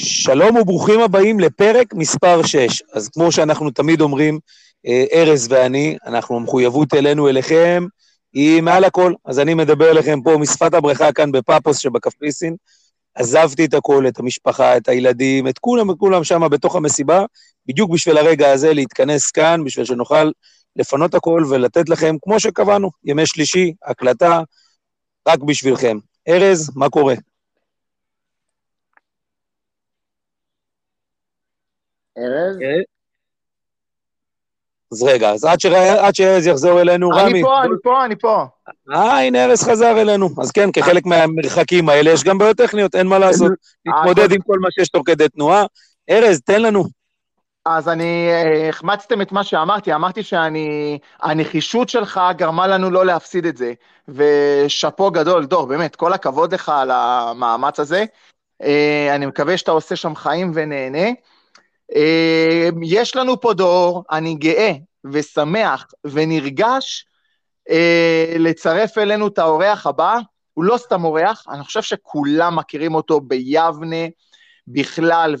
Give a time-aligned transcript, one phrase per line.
[0.00, 2.82] שלום וברוכים הבאים לפרק מספר 6.
[2.92, 4.38] אז כמו שאנחנו תמיד אומרים,
[4.86, 7.84] אה, ארז ואני, אנחנו, המחויבות אלינו, אליכם,
[8.32, 9.12] היא מעל הכל.
[9.24, 12.56] אז אני מדבר אליכם פה משפת הבריכה כאן בפאפוס שבקפריסין.
[13.14, 17.24] עזבתי את הכל, את המשפחה, את הילדים, את כולם וכולם שם בתוך המסיבה,
[17.66, 20.30] בדיוק בשביל הרגע הזה להתכנס כאן, בשביל שנוכל
[20.76, 24.40] לפנות הכל ולתת לכם, כמו שקבענו, ימי שלישי, הקלטה,
[25.28, 25.98] רק בשבילכם.
[26.28, 27.14] ארז, מה קורה?
[32.18, 32.56] ארז?
[32.62, 32.82] אה?
[34.92, 37.22] אז רגע, אז עד, שארז יחזור אלינו, רמי...
[37.22, 38.44] אני פה, אני פה, אני פה.
[38.92, 40.28] אה, הנה ארז חזר אלינו.
[40.42, 43.52] אז כן, כחלק מהמרחקים האלה יש גם בעיות טכניות, אין מה לעשות.
[43.86, 45.64] נתמודד עם כל מה שיש תוך כדי תנועה.
[46.10, 46.84] ארז, תן לנו.
[47.64, 53.56] אז אני, אה, החמצתם את מה שאמרתי, אמרתי שהנחישות שלך גרמה לנו לא להפסיד את
[53.56, 53.72] זה.
[54.08, 58.04] ושאפו גדול, דור, באמת, כל הכבוד לך על המאמץ הזה.
[58.62, 61.08] אה, אני מקווה שאתה עושה שם חיים ונהנה.
[61.94, 64.72] אה, יש לנו פה דור, אני גאה
[65.12, 67.04] ושמח ונרגש
[68.38, 70.18] לצרף אלינו את האורח הבא.
[70.54, 74.06] הוא לא סתם אורח, אני חושב שכולם מכירים אותו ביבנה.
[74.68, 75.34] בכלל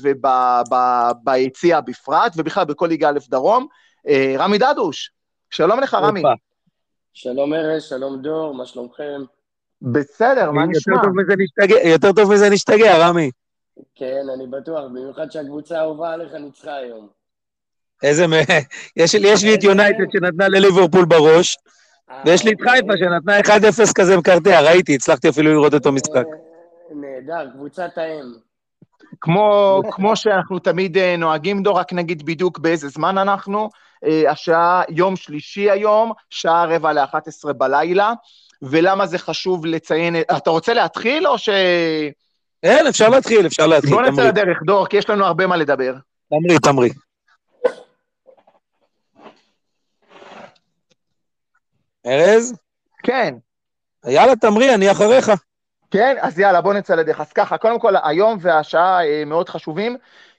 [1.24, 3.66] וביציע בפרט, ובכלל בכל ליגה א' דרום.
[4.08, 5.12] אה, רמי דדוש,
[5.50, 6.22] שלום לך, רמי.
[7.12, 9.20] שלום ארז, שלום דור, מה שלומכם?
[9.82, 10.96] בסדר, מה נשמע?
[11.84, 13.30] יותר טוב מזה נשתגע, רמי.
[13.94, 17.08] כן, אני בטוח, במיוחד שהקבוצה האהובה עליך ניצחה היום.
[18.02, 18.32] איזה מ...
[18.96, 21.58] יש לי את יונייטד שנתנה לליברפול בראש,
[22.10, 22.72] אה, ויש לי את אוקיי.
[22.72, 23.40] חיפה שנתנה
[23.88, 26.14] 1-0 כזה מקרטע, ראיתי, הצלחתי אפילו לראות את המשחק.
[26.14, 28.32] אה, נהדר, קבוצת האם.
[29.20, 33.70] כמו, כמו שאנחנו תמיד אה, נוהגים, דור, רק נגיד בדיוק באיזה זמן אנחנו.
[34.28, 38.12] השעה יום שלישי היום, שעה רבע ל-11 בלילה.
[38.62, 40.16] ולמה זה חשוב לציין...
[40.36, 41.48] אתה רוצה להתחיל או ש...
[42.62, 43.94] כן, אפשר להתחיל, אפשר להתחיל.
[43.94, 45.94] בוא נצא לדרך, דור, כי יש לנו הרבה מה לדבר.
[46.30, 46.90] תמרי, תמרי.
[52.06, 52.54] ארז?
[53.02, 53.34] כן.
[54.06, 55.30] יאללה, תמרי, אני אחריך.
[55.90, 57.20] כן, אז יאללה, בוא נצא לדרך.
[57.20, 59.96] אז ככה, קודם כל, היום והשעה אה, מאוד חשובים,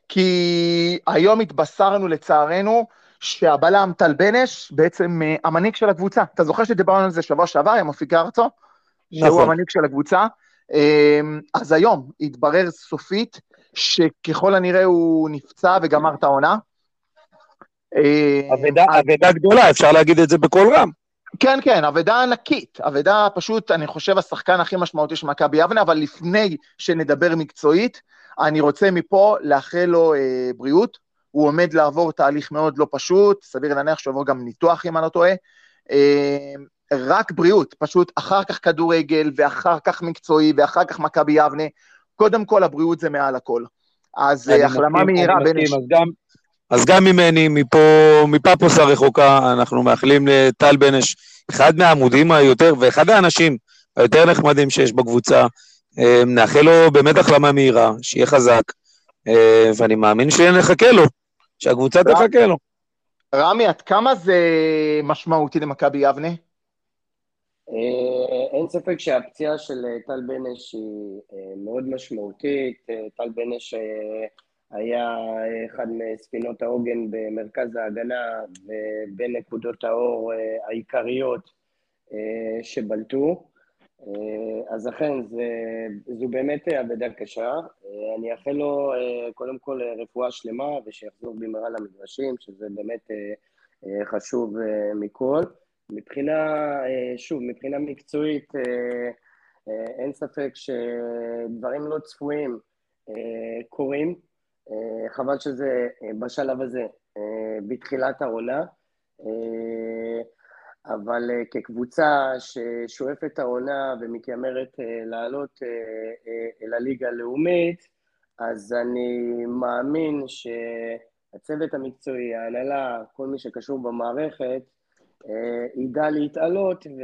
[0.09, 2.87] כי היום התבשרנו לצערנו
[3.19, 6.23] שהבלם טל בנש בעצם אה, המנהיג של הקבוצה.
[6.33, 8.49] אתה זוכר שדיברנו על זה שבוע שעבר עם אופי גרצו?
[9.11, 9.29] נכון.
[9.29, 10.27] שהוא המנהיג של הקבוצה.
[10.73, 11.19] אה,
[11.53, 13.41] אז היום התברר סופית
[13.73, 16.55] שככל הנראה הוא נפצע וגמר את העונה.
[18.53, 20.89] אבדה גדולה, אפשר להגיד את זה בקול רם.
[21.39, 25.97] כן, כן, אבדה ענקית, אבדה פשוט, אני חושב, השחקן הכי משמעותי של מכבי יבנה, אבל
[25.97, 28.01] לפני שנדבר מקצועית,
[28.39, 30.97] אני רוצה מפה לאחל לו אה, בריאות.
[31.31, 35.03] הוא עומד לעבור תהליך מאוד לא פשוט, סביר להניח שהוא יעבור גם ניתוח, אם אני
[35.03, 35.31] לא טועה.
[35.91, 36.53] אה,
[36.93, 41.63] רק בריאות, פשוט אחר כך כדורגל, ואחר כך מקצועי, ואחר כך מכבי יבנה.
[42.15, 43.63] קודם כל, הבריאות זה מעל הכל.
[44.17, 45.57] אז אה, החלמה מהירה בין...
[45.57, 46.07] אז גם,
[46.69, 47.77] אז גם ממני, מפה,
[48.27, 51.15] מפפוס הרחוקה, אנחנו מאחלים לטל בנש,
[51.49, 53.57] אחד מהעמודים היותר, ואחד האנשים
[53.97, 55.47] היותר נחמדים שיש בקבוצה.
[55.99, 58.63] אה, נאחל לו באמת החלמה מהירה, שיהיה חזק,
[59.27, 61.03] אה, ואני מאמין שנחכה לו,
[61.59, 62.57] שהקבוצה תחכה לו.
[63.35, 64.39] רמי, עד כמה זה
[65.03, 66.29] משמעותי למכבי יבנה?
[67.73, 71.21] אה, אין ספק שהפציעה של טל בנש היא
[71.57, 72.85] מאוד משמעותית.
[73.15, 73.73] טל בנש
[74.71, 75.17] היה
[75.65, 81.49] אחד מספינות העוגן במרכז ההגנה ובין נקודות האור אה, העיקריות
[82.13, 83.43] אה, שבלטו.
[84.07, 85.43] אה, אז אכן, זה,
[86.07, 87.53] זו באמת אבדה קשה.
[88.17, 88.91] אני אאחל לו
[89.33, 93.07] קודם כל רפואה שלמה ושיחזור במהרה למגרשים, שזה באמת
[94.05, 94.55] חשוב
[94.95, 95.43] מכל.
[95.91, 96.65] מבחינה,
[97.17, 98.53] שוב, מבחינה מקצועית,
[99.99, 102.59] אין ספק שדברים לא צפויים
[103.69, 104.29] קורים.
[104.71, 106.85] אה, חבל שזה אה, בשלב הזה,
[107.17, 108.63] אה, בתחילת העונה,
[110.85, 115.59] אבל כקבוצה ששואפת העונה ומתיימרת לעלות
[116.63, 117.79] אל הליגה הלאומית,
[118.39, 124.61] אז אני מאמין שהצוות המקצועי, ההנהלה, כל מי שקשור במערכת,
[125.75, 127.01] ידע להתעלות ו...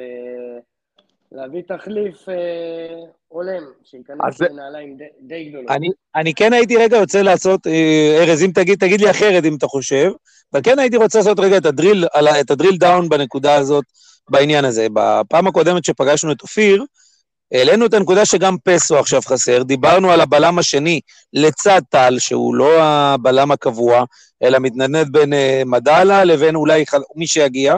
[1.32, 2.36] להביא תחליף אה,
[3.28, 5.70] הולם, שייכנס לנעליים די, די גדולות.
[5.70, 9.56] אני, אני כן הייתי רגע רוצה לעשות, אה, ארז, אם תגיד, תגיד לי אחרת אם
[9.56, 10.12] אתה חושב,
[10.54, 12.06] אבל כן הייתי רוצה לעשות רגע את הדריל,
[12.42, 13.84] את הדריל דאון בנקודה הזאת,
[14.30, 14.88] בעניין הזה.
[14.94, 16.84] בפעם הקודמת שפגשנו את אופיר,
[17.52, 21.00] העלינו את הנקודה שגם פסו עכשיו חסר, דיברנו על הבלם השני
[21.34, 24.04] לצד טל, שהוא לא הבלם הקבוע,
[24.44, 26.84] אלא מתנדנד בין אה, מדאלה לבין אולי
[27.16, 27.76] מי שיגיע.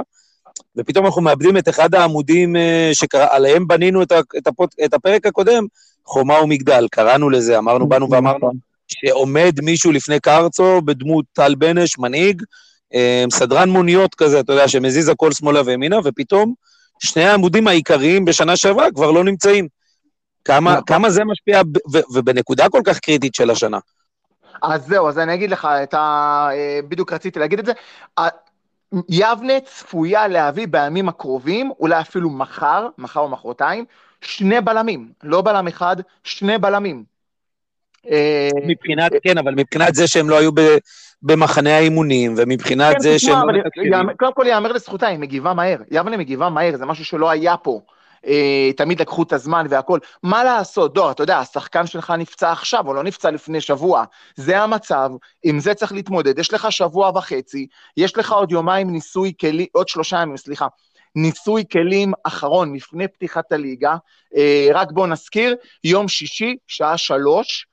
[0.75, 5.65] ופתאום אנחנו מאבדים את אחד העמודים אה, שעליהם בנינו את, הפות, את הפרק הקודם,
[6.05, 8.51] חומה ומגדל, קראנו לזה, אמרנו, באנו ואמרנו,
[8.87, 12.43] שעומד מישהו לפני קרצו בדמות טל בנש, מנהיג,
[12.93, 16.53] אה, סדרן מוניות כזה, אתה יודע, שמזיז הכל שמאלה וימינה, ופתאום
[16.99, 19.67] שני העמודים העיקריים בשנה שעברה כבר לא נמצאים.
[20.45, 20.83] כמה, נכון.
[20.85, 21.61] כמה זה משפיע,
[22.13, 23.79] ובנקודה כל כך קריטית של השנה.
[24.63, 26.47] אז זהו, אז אני אגיד לך, את ה...
[26.51, 27.71] אה, בדיוק רציתי להגיד את זה.
[29.09, 33.85] יבנה צפויה להביא בימים הקרובים, אולי אפילו מחר, מחר או מחרתיים,
[34.21, 37.03] שני בלמים, לא בלם אחד, שני בלמים.
[38.11, 40.51] אה, מבחינת, כן, אבל מבחינת זה שהם לא היו
[41.21, 43.39] במחנה האימונים, ומבחינת כן, זה שהם.
[44.19, 45.77] קודם כל ייאמר לזכותה, היא מגיבה מהר.
[45.91, 47.81] יבנה מגיבה מהר, זה משהו שלא היה פה.
[48.25, 49.99] אה, תמיד לקחו את הזמן והכל.
[50.23, 54.03] מה לעשות, דור, אתה יודע, השחקן שלך נפצע עכשיו, או לא נפצע לפני שבוע.
[54.35, 55.09] זה המצב,
[55.43, 56.39] עם זה צריך להתמודד.
[56.39, 57.67] יש לך שבוע וחצי,
[57.97, 60.67] יש לך עוד יומיים ניסוי כלים, עוד שלושה ימים, סליחה.
[61.15, 63.95] ניסוי כלים אחרון לפני פתיחת הליגה.
[64.35, 67.67] אה, רק בואו נזכיר, יום שישי, שעה שלוש,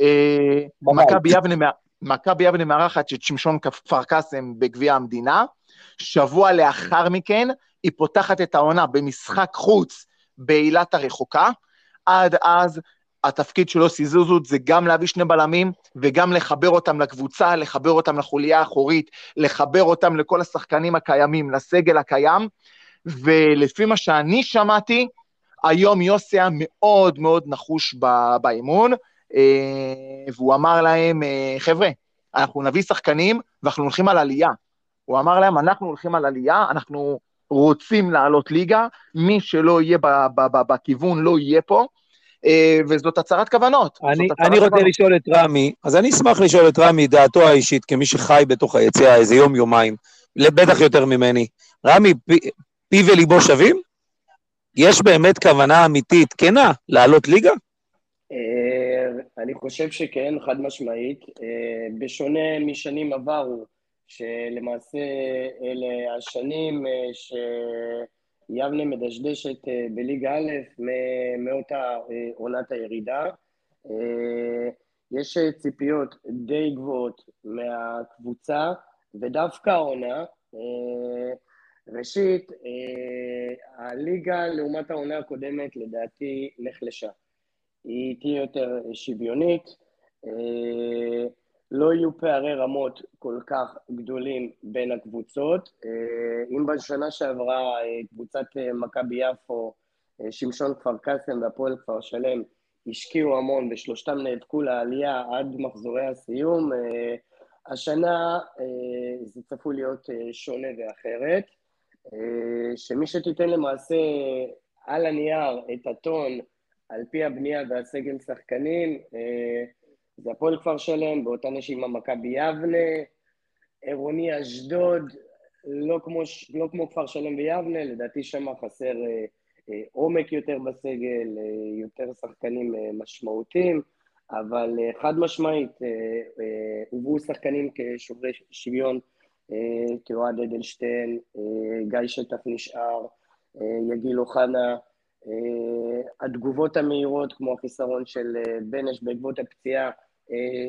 [0.00, 1.70] אה, מכבי יבנה,
[2.02, 5.44] מכבי יבנה מארחת את שמשון כפר קאסם בגביע המדינה.
[5.98, 7.48] שבוע לאחר מכן,
[7.82, 10.06] היא פותחת את העונה במשחק חוץ
[10.38, 11.50] באילת הרחוקה.
[12.06, 12.80] עד אז
[13.24, 18.18] התפקיד של יוסי זוזות זה גם להביא שני בלמים וגם לחבר אותם לקבוצה, לחבר אותם
[18.18, 22.48] לחוליה האחורית, לחבר אותם לכל השחקנים הקיימים, לסגל הקיים,
[23.06, 25.08] ולפי מה שאני שמעתי,
[25.64, 27.94] היום יוסי היה מאוד מאוד נחוש
[28.42, 28.92] באימון,
[29.34, 31.88] אה, והוא אמר להם, אה, חבר'ה,
[32.34, 34.50] אנחנו נביא שחקנים ואנחנו הולכים על עלייה.
[35.04, 39.98] הוא אמר להם, אנחנו הולכים על עלייה, אנחנו רוצים לעלות ליגה, מי שלא יהיה
[40.68, 41.86] בכיוון לא יהיה פה,
[42.46, 43.98] אה, וזאת הצהרת כוונות.
[44.04, 44.88] אני, הצהרת אני רוצה כוונות.
[44.88, 49.16] לשאול את רמי, אז אני אשמח לשאול את רמי דעתו האישית, כמי שחי בתוך היציאה
[49.16, 49.96] איזה יום-יומיים,
[50.36, 51.46] בטח יותר ממני.
[51.86, 52.38] רמי, פי,
[52.88, 53.80] פי וליבו שווים?
[54.76, 57.50] יש באמת כוונה אמיתית, כנה, לעלות ליגה?
[58.32, 61.20] אה, אני חושב שכן, חד משמעית.
[61.42, 63.66] אה, בשונה משנים עברו,
[64.10, 64.98] שלמעשה
[65.62, 70.82] אלה השנים אה, שיבנה מדשדשת אה, בליגה א'
[71.38, 73.24] מאותה אה, עונת הירידה.
[75.12, 78.72] יש ציפיות די גבוהות מהקבוצה,
[79.14, 80.24] ודווקא העונה,
[81.88, 82.52] ראשית,
[83.76, 87.08] הליגה לעומת העונה הקודמת לדעתי נחלשה.
[87.84, 89.64] היא תהיה יותר שוויונית,
[91.70, 95.70] לא יהיו פערי רמות כל כך גדולים בין הקבוצות.
[95.84, 99.74] אה, אם בשנה שעברה אה, קבוצת אה, מכבי יפו,
[100.30, 102.42] שמשון כפר קאסם והפועל כפר שלם
[102.86, 106.70] השקיעו המון ושלושתם נאבקו לעלייה עד מחזורי הסיום,
[107.66, 108.38] השנה
[109.24, 111.44] זה צפוי להיות שונה ואחרת.
[112.76, 113.96] שמי שתיתן למעשה
[114.86, 116.38] על הנייר את הטון
[116.88, 118.98] על פי הבנייה והסגל שחקנים,
[120.22, 122.88] זה הפועל כפר שלם, באותה נשימה מכבי יבנה,
[123.82, 125.02] עירוני אשדוד,
[125.64, 126.22] לא כמו,
[126.54, 129.24] לא כמו כפר שלם ויבנה, לדעתי שם חסר אה,
[129.70, 133.82] אה, עומק יותר בסגל, אה, יותר שחקנים אה, משמעותיים,
[134.30, 135.88] אבל אה, חד משמעית, אה,
[136.40, 139.00] אה, הובאו שחקנים כשוברי שוויון,
[139.52, 143.06] אה, כאוהד אדלשטיין, אה, גיא שטח נשאר,
[143.60, 144.76] אה, יגיל אוחנה,
[145.26, 149.90] Uh, התגובות המהירות, כמו החיסרון של uh, בנש בעקבות הפציעה,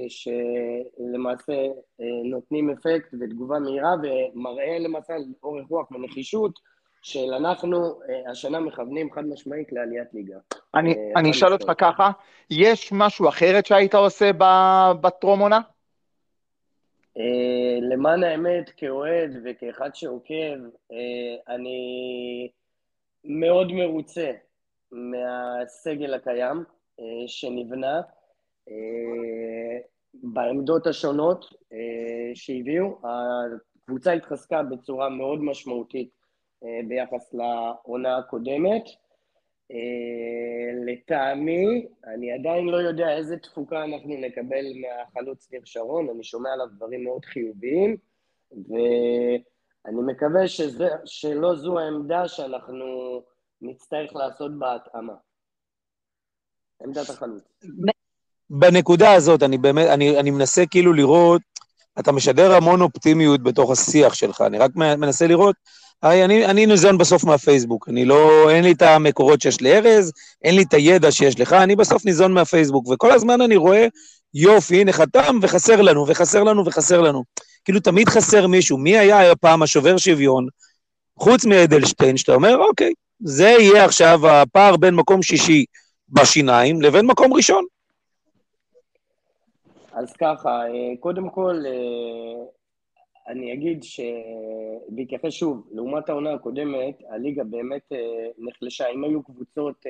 [0.07, 1.53] שלמעשה
[2.01, 6.59] אה, נותנים אפקט ותגובה מהירה ומראה למעשה על אורך רוח ונחישות
[7.01, 7.77] של אנחנו
[8.09, 10.37] אה, השנה מכוונים חד משמעית לעליית ליגה.
[10.75, 12.11] אני, אני אשאל אותך ככה,
[12.49, 14.31] יש משהו אחרת שהיית עושה
[15.01, 15.59] בטרום עונה?
[17.81, 20.57] למען האמת, כאוהד וכאחד שעוקב,
[21.47, 22.49] אני
[23.25, 24.31] מאוד מרוצה
[24.91, 26.63] מהסגל הקיים
[27.27, 28.01] שנבנה.
[28.71, 29.79] אה,
[30.13, 32.97] בעמדות השונות אה, שהביאו.
[33.83, 36.09] הקבוצה התחזקה בצורה מאוד משמעותית
[36.63, 38.83] אה, ביחס לעונה הקודמת.
[40.85, 46.67] לטעמי, אני עדיין לא יודע איזה תפוקה אנחנו נקבל מהחלוץ ניר שרון, אני שומע עליו
[46.75, 47.97] דברים מאוד חיוביים,
[48.51, 52.85] ואני מקווה שזה, שלא זו העמדה שאנחנו
[53.61, 55.15] נצטרך לעשות בהתאמה.
[56.83, 57.43] עמדת החלוץ.
[58.53, 61.41] בנקודה הזאת, אני באמת, אני, אני מנסה כאילו לראות,
[61.99, 65.55] אתה משדר המון אופטימיות בתוך השיח שלך, אני רק מנסה לראות,
[66.03, 70.11] הרי אני, אני ניזון בסוף מהפייסבוק, אני לא, אין לי את המקורות שיש לארז,
[70.43, 73.87] אין לי את הידע שיש לך, אני בסוף ניזון מהפייסבוק, וכל הזמן אני רואה,
[74.33, 77.23] יופי, הנה חתם, וחסר לנו, וחסר לנו, וחסר לנו.
[77.65, 78.77] כאילו, תמיד חסר מישהו.
[78.77, 80.47] מי היה הפעם השובר שוויון,
[81.19, 82.93] חוץ מאדלשטיין, שאתה אומר, אוקיי,
[83.23, 85.65] זה יהיה עכשיו הפער בין מקום שישי
[86.09, 87.65] בשיניים לבין מקום ראשון.
[89.93, 92.43] אז ככה, אה, קודם כל, אה,
[93.27, 93.99] אני אגיד ש...
[94.89, 98.87] בהתייחס שוב, לעומת העונה הקודמת, הליגה באמת אה, נחלשה.
[98.87, 99.85] אם היו קבוצות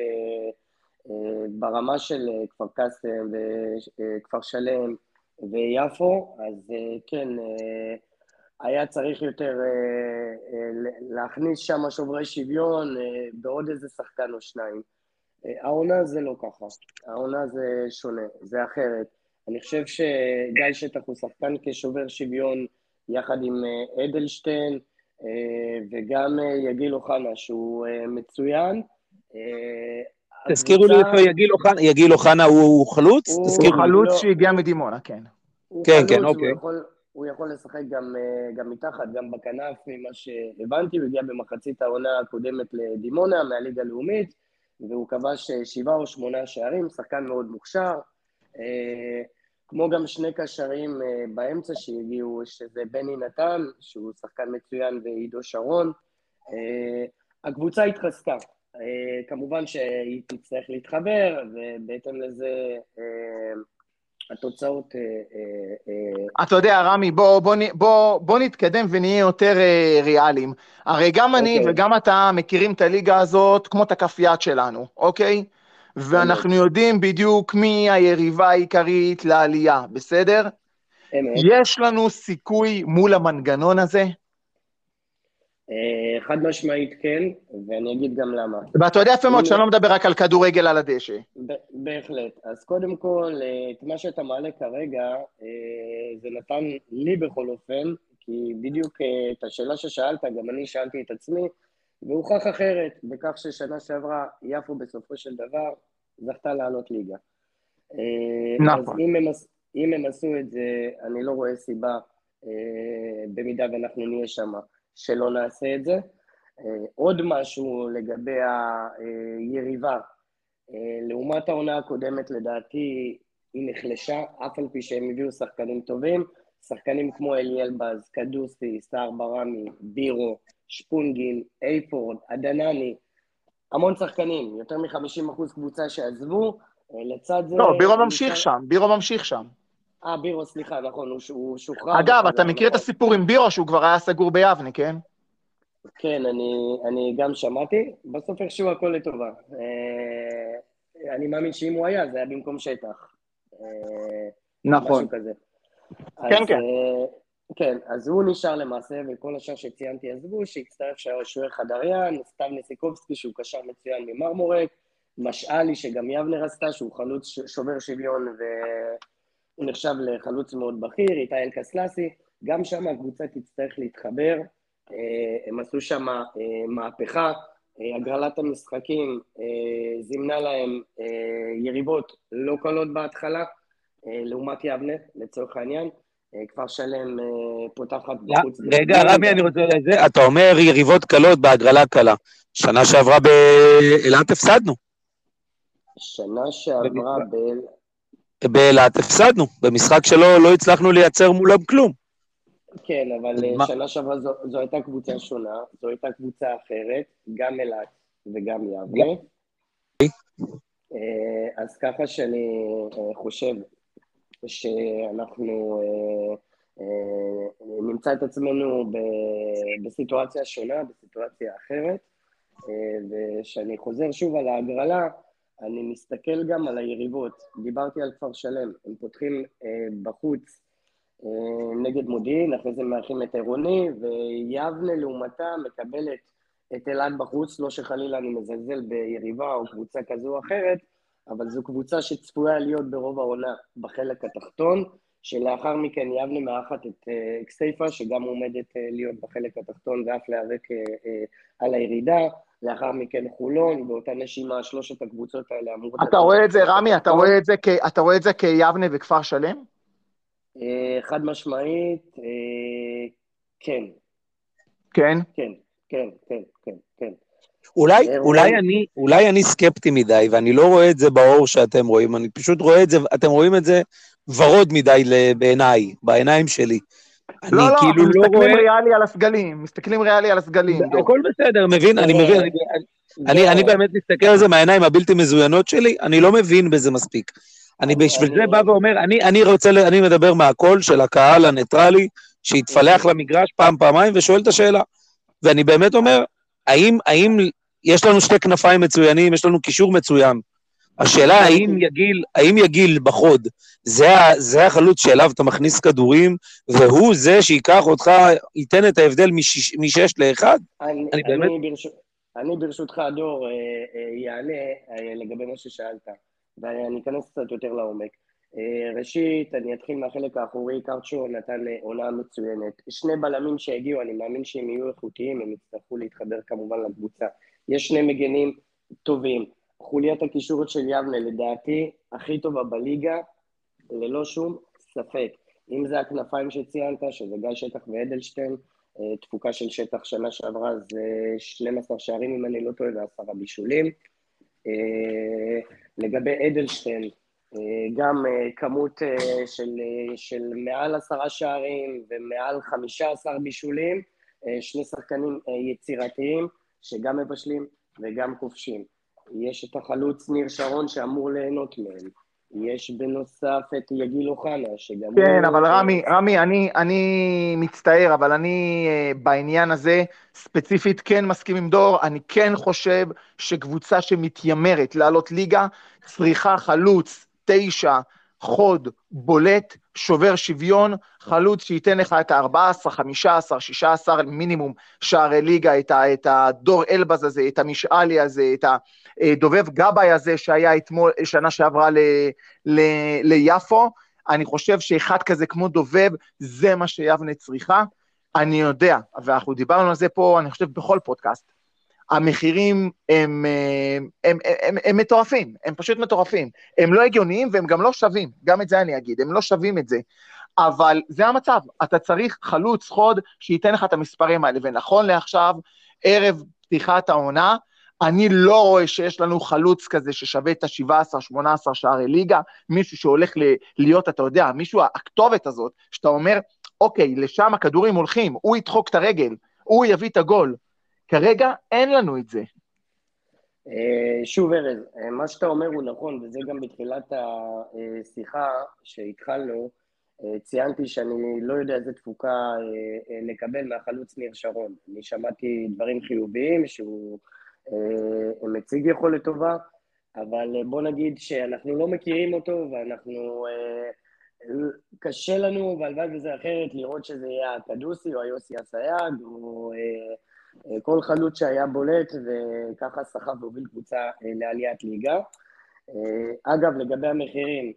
[1.50, 4.96] ברמה של כפר קאסם וכפר שלם
[5.52, 6.74] ויפו, אז
[7.08, 7.28] כן,
[8.60, 9.54] היה צריך יותר
[11.10, 12.96] להכניס שם שוברי שוויון
[13.34, 14.82] בעוד איזה שחקן או שניים.
[15.62, 16.66] העונה זה לא ככה,
[17.08, 19.21] העונה זה שונה, זה אחרת.
[19.48, 22.66] אני חושב שגיא שטח הוא שחקן כשובר שוויון
[23.10, 24.80] יחד עם אה, אדלשטיין
[25.24, 28.82] אה, וגם אה, יגיל אוחנה שהוא מצוין.
[30.50, 33.30] תזכירו לי איפה יגיל אוחנה, יגיל אוחנה הוא חלוץ?
[33.30, 35.24] הוא חלוץ לא- שהגיע מדימונה, כן.
[35.84, 36.52] כן, כן, אוקיי.
[37.12, 38.16] הוא יכול לשחק גם,
[38.56, 44.34] גם מתחת, גם בכנף, ממה שהבנתי, הוא הגיע במחצית העונה הקודמת לדימונה, מהליגה הלאומית,
[44.80, 47.94] והוא כבש שבעה או שמונה שערים, שחקן מאוד מוכשר.
[48.60, 49.22] אה,
[49.68, 55.92] כמו גם שני קשרים אה, באמצע שהגיעו, שזה בני נתן, שהוא שחקן מצוין, ועידו שרון.
[56.54, 57.06] אה,
[57.44, 58.38] הקבוצה התחזקה.
[59.28, 62.78] כמובן שהיא תצטרך להתחבר, ובהתאם לזה
[64.32, 64.86] התוצאות...
[66.44, 69.54] אתה יודע, רמי, בוא, בוא, בוא, בוא נתקדם ונהיה יותר
[70.04, 70.54] ריאליים.
[70.86, 71.60] הרי גם אני okay.
[71.60, 71.72] אוקיי.
[71.72, 75.44] וגם אתה מכירים את הליגה הזאת כמו את הכף יד שלנו, אוקיי?
[75.48, 75.61] Okay?
[75.96, 80.42] ואנחנו יודעים בדיוק מי היריבה העיקרית לעלייה, בסדר?
[81.20, 81.42] אמת.
[81.44, 84.06] יש לנו סיכוי מול המנגנון הזה?
[85.72, 87.24] אה, חד משמעית כן,
[87.68, 88.58] ואני אגיד גם למה.
[88.82, 91.18] ואתה יודע יפה מאוד שאני לא מדבר רק על כדורגל על הדשא.
[91.70, 92.32] בהחלט.
[92.44, 95.04] אז קודם כל, אה, את מה שאתה מעלה כרגע,
[95.42, 95.48] אה,
[96.22, 98.98] זה נתן לי בכל אופן, כי בדיוק
[99.32, 101.48] את השאלה ששאלת, גם אני שאלתי את עצמי,
[102.04, 105.74] והוכח אחרת, בכך ששנה שעברה יפו בסופו של דבר
[106.18, 107.16] זכתה לעלות ליגה.
[107.94, 108.96] אה, נכון.
[108.96, 109.24] אז אם הם,
[109.76, 112.00] אם הם עשו את זה, אני לא רואה סיבה,
[112.46, 114.52] אה, במידה ואנחנו נהיה שם,
[114.96, 115.96] שלא נעשה את זה.
[116.60, 118.38] אה, עוד משהו לגבי
[118.98, 119.98] היריבה,
[121.02, 123.18] לעומת העונה הקודמת, לדעתי,
[123.54, 126.24] היא נחלשה, אף על פי שהם הביאו שחקנים טובים.
[126.68, 130.38] שחקנים כמו אליאל בז, קדוסי, סער ברמי, בירו,
[130.72, 132.96] שפונגין, אייפורד, עדנני,
[133.72, 136.58] המון שחקנים, יותר מ-50% קבוצה שעזבו,
[136.94, 137.56] אה, לצד זה...
[137.56, 139.44] לא, בירו ממשיך שם, בירו ממשיך שם.
[140.06, 142.00] אה, בירו, סליחה, נכון, הוא, הוא שוחרר.
[142.00, 144.96] אגב, אתה מכיר את הסיפור עם בירו שהוא כבר היה סגור ביבנה, כן?
[145.96, 149.30] כן, אני, אני גם שמעתי, בסוף איכשהו הכל לטובה.
[149.54, 153.14] אה, אני מאמין שאם הוא היה, זה היה במקום שטח.
[153.62, 154.30] אה,
[154.66, 155.06] נכון.
[155.06, 155.32] משהו כזה.
[156.30, 156.60] כן, אז, כן.
[157.56, 163.34] כן, אז הוא נשאר למעשה, וכל השאר שציינתי עזבו, שהצטרף שוער חדריאן, סתיו נסיקובסקי, שהוא
[163.36, 164.70] קשר מצוין ממרמורק,
[165.18, 172.10] משאלי, שגם יבנר עשתה, שהוא חלוץ שובר שוויון והוא נחשב לחלוץ מאוד בכיר, איתי אלקסלסי,
[172.44, 174.38] גם שם הקבוצה תצטרך להתחבר,
[174.92, 176.24] אה, הם עשו שם אה,
[176.68, 177.34] מהפכה,
[177.82, 179.20] אה, הגרלת המשחקים
[180.02, 180.82] זימנה להם
[181.64, 183.44] יריבות לא קלות בהתחלה,
[184.06, 185.90] לעומת יבנה, לצורך העניין.
[186.36, 187.26] אה, כפר שלם אה,
[187.76, 188.60] פותחת בחוץ.
[188.74, 192.16] רגע, רמי, אני רוצה לזה, אתה אומר יריבות קלות בהגרלה קלה.
[192.54, 194.74] שנה שעברה באילת הפסדנו.
[196.00, 197.64] שנה שעברה באילת...
[198.44, 201.92] באילת הפסדנו, במשחק שלו לא הצלחנו לייצר מולם כלום.
[202.84, 207.60] כן, אבל אה, שנה שעברה זו, זו הייתה קבוצה שונה, זו הייתה קבוצה אחרת, גם
[207.60, 207.88] אילת
[208.26, 209.14] וגם יבנה.
[211.58, 212.64] אז ככה שאני
[213.16, 213.54] חושב
[214.48, 216.36] שאנחנו אה,
[216.80, 217.48] אה,
[217.82, 218.92] נמצא את עצמנו
[219.84, 222.00] בסיטואציה שונה, בסיטואציה אחרת,
[222.70, 225.08] אה, וכשאני חוזר שוב על ההגרלה,
[225.62, 227.44] אני מסתכל גם על היריבות.
[227.64, 229.44] דיברתי על כפר שלם, הם פותחים
[230.04, 230.62] בחוץ
[231.84, 236.20] נגד מודיעין, אחרי זה מארחים את עירוני, ויבנה לעומתה מקבלת
[236.76, 240.80] את אלעד בחוץ, לא שחלילה אני מזלזל ביריבה או קבוצה כזו או אחרת,
[241.30, 244.84] אבל זו קבוצה שצפויה להיות ברוב העונה בחלק התחתון,
[245.24, 250.72] שלאחר מכן יבנה מארחת את uh, כסייפה, שגם עומדת uh, להיות בחלק התחתון ואף להיאבק
[250.72, 251.06] uh,
[251.60, 252.20] על הירידה,
[252.62, 256.00] לאחר מכן חולון, באותה נשימה שלושת הקבוצות האלה אמורות...
[256.10, 257.68] אתה רואה את זה, רמי, אתה רואה את זה, כ...
[257.88, 259.64] אתה רואה את זה כיבנה וכפר שלם?
[261.02, 262.16] חד משמעית,
[263.60, 263.84] כן.
[264.94, 265.18] כן?
[265.34, 265.52] כן,
[265.90, 267.12] כן, כן, כן, כן.
[267.76, 272.16] אולי, אולי, אני, אולי אני סקפטי מדי, ואני לא רואה את זה באור שאתם רואים,
[272.16, 273.82] אני פשוט רואה את זה, אתם רואים את זה
[274.28, 275.04] ורוד מדי
[275.38, 276.80] בעיניי, בעיניים שלי.
[277.44, 278.62] אני לא, לא, כאילו לא, לא מסתכלים רואה...
[278.62, 280.82] ריאלי על הסגלים, מסתכלים ריאלי על הסגלים.
[281.00, 282.50] הכל בסדר, מבין, אני מבין, אני,
[283.28, 287.32] אני, אני באמת מסתכל על זה מהעיניים הבלתי מזוינות שלי, אני לא מבין בזה מספיק.
[287.82, 292.08] אני בשביל זה בא ואומר, אני, אני רוצה, אני מדבר מהקול של הקהל הניטרלי,
[292.44, 294.82] שהתפלח למגרש פעם, פעמיים, ושואל את השאלה.
[295.44, 296.24] ואני באמת אומר,
[296.68, 297.38] האם, האם
[297.84, 300.42] יש לנו שתי כנפיים מצוינים, יש לנו קישור מצוין.
[301.00, 303.48] השאלה האם יגיל, האם יגיל בחוד,
[303.84, 306.38] זה, זה החלוץ שאליו אתה מכניס כדורים,
[306.70, 308.12] והוא זה שייקח אותך,
[308.56, 309.30] ייתן את ההבדל
[309.80, 310.60] משש לאחד?
[310.82, 311.50] אני, אני, אני באמת...
[311.62, 311.88] ברש...
[312.38, 313.48] אני ברשותך, דור,
[314.24, 316.08] יענה אה, אה, לגבי מה ששאלת,
[316.58, 318.10] ואני אכנס קצת יותר לעומק.
[318.58, 322.82] אה, ראשית, אני אתחיל מהחלק האחורי, קרצ'ו נתן עונה מצוינת.
[322.90, 327.26] שני בלמים שהגיעו, אני מאמין שהם יהיו איכותיים, הם יצטרכו להתחבר כמובן לקבוצה.
[327.70, 328.58] יש שני מגנים
[329.04, 329.46] טובים.
[329.82, 333.18] חוליית הקישורת של יבנה, לדעתי, הכי טובה בליגה,
[333.92, 335.32] ללא שום ספק.
[335.72, 338.56] אם זה הכנפיים שציינת, שזה גיא שטח ואדלשטיין,
[339.00, 343.92] אה, תפוקה של שטח שנה שעברה זה 12 שערים, אם אני לא טועה, ועשרה בישולים.
[344.68, 345.60] אה,
[345.98, 347.10] לגבי אדלשטיין, אה,
[347.98, 348.24] גם
[348.56, 349.02] כמות
[349.46, 349.70] של,
[350.16, 354.02] של מעל עשרה שערים ומעל חמישה עשר בישולים,
[354.62, 355.40] שני שחקנים
[355.72, 356.48] יצירתיים
[356.82, 357.66] שגם מבשלים
[358.00, 358.84] וגם כובשים.
[359.40, 362.10] יש את החלוץ ניר שרון שאמור ליהנות מהם.
[362.54, 365.46] יש בנוסף את יגיל אוחנה, שגם כן.
[365.46, 370.04] אבל רמי, רמי, אני, אני מצטער, אבל אני אה, בעניין הזה
[370.36, 375.68] ספציפית כן מסכים עם דור, אני כן חושב שקבוצה שמתיימרת לעלות ליגה
[376.06, 378.00] צריכה חלוץ תשע,
[378.42, 385.92] חוד, בולט, שובר שוויון, חלוץ שייתן לך את ה-14, 15, 16 מינימום שערי ליגה, את,
[385.92, 388.66] ה, את הדור אלבז הזה, את המשאלי הזה, את
[389.22, 391.98] הדובב גבאי הזה שהיה אתמול, שנה שעברה ל,
[392.66, 392.82] ל,
[393.24, 393.92] ליפו.
[394.30, 397.84] אני חושב שאחד כזה כמו דובב, זה מה שיבנה צריכה.
[398.36, 401.52] אני יודע, ואנחנו דיברנו על זה פה, אני חושב, בכל פודקאסט.
[402.12, 406.50] המחירים הם, הם, הם, הם, הם מטורפים, הם פשוט מטורפים.
[406.78, 409.78] הם לא הגיוניים והם גם לא שווים, גם את זה אני אגיד, הם לא שווים
[409.78, 409.98] את זה.
[410.58, 415.56] אבל זה המצב, אתה צריך חלוץ חוד שייתן לך את המספרים האלה, ונכון לעכשיו,
[416.04, 417.56] ערב פתיחת העונה,
[418.02, 423.34] אני לא רואה שיש לנו חלוץ כזה ששווה את ה-17-18 שערי ליגה, מישהו שהולך
[423.78, 426.40] להיות, אתה יודע, מישהו, הכתובת הזאת, שאתה אומר,
[426.82, 430.56] אוקיי, לשם הכדורים הולכים, הוא ידחוק את הרגל, הוא יביא את הגול.
[431.12, 432.44] כרגע אין לנו את זה.
[433.68, 438.48] אה, שוב ארז, אה, מה שאתה אומר הוא נכון, וזה גם בתחילת השיחה
[438.84, 439.70] שהתחלנו,
[440.24, 442.36] אה, ציינתי שאני לא יודע איזה תפוקה
[443.22, 444.74] לקבל מהחלוץ ניר שרון.
[444.92, 447.20] אני שמעתי דברים חיוביים, שהוא
[448.42, 449.58] מציג יכולת טובה,
[450.16, 453.46] אבל בוא נגיד שאנחנו לא מכירים אותו ואנחנו...
[455.00, 459.72] קשה לנו, והלוואי וזה אחרת, לראות שזה יהיה הקדוסי או היוסי אסייג או
[460.82, 465.20] כל חלוץ שהיה בולט וככה סחב והוביל קבוצה אה, לעליית ליגה.
[465.90, 467.74] אה, אגב, לגבי המחירים,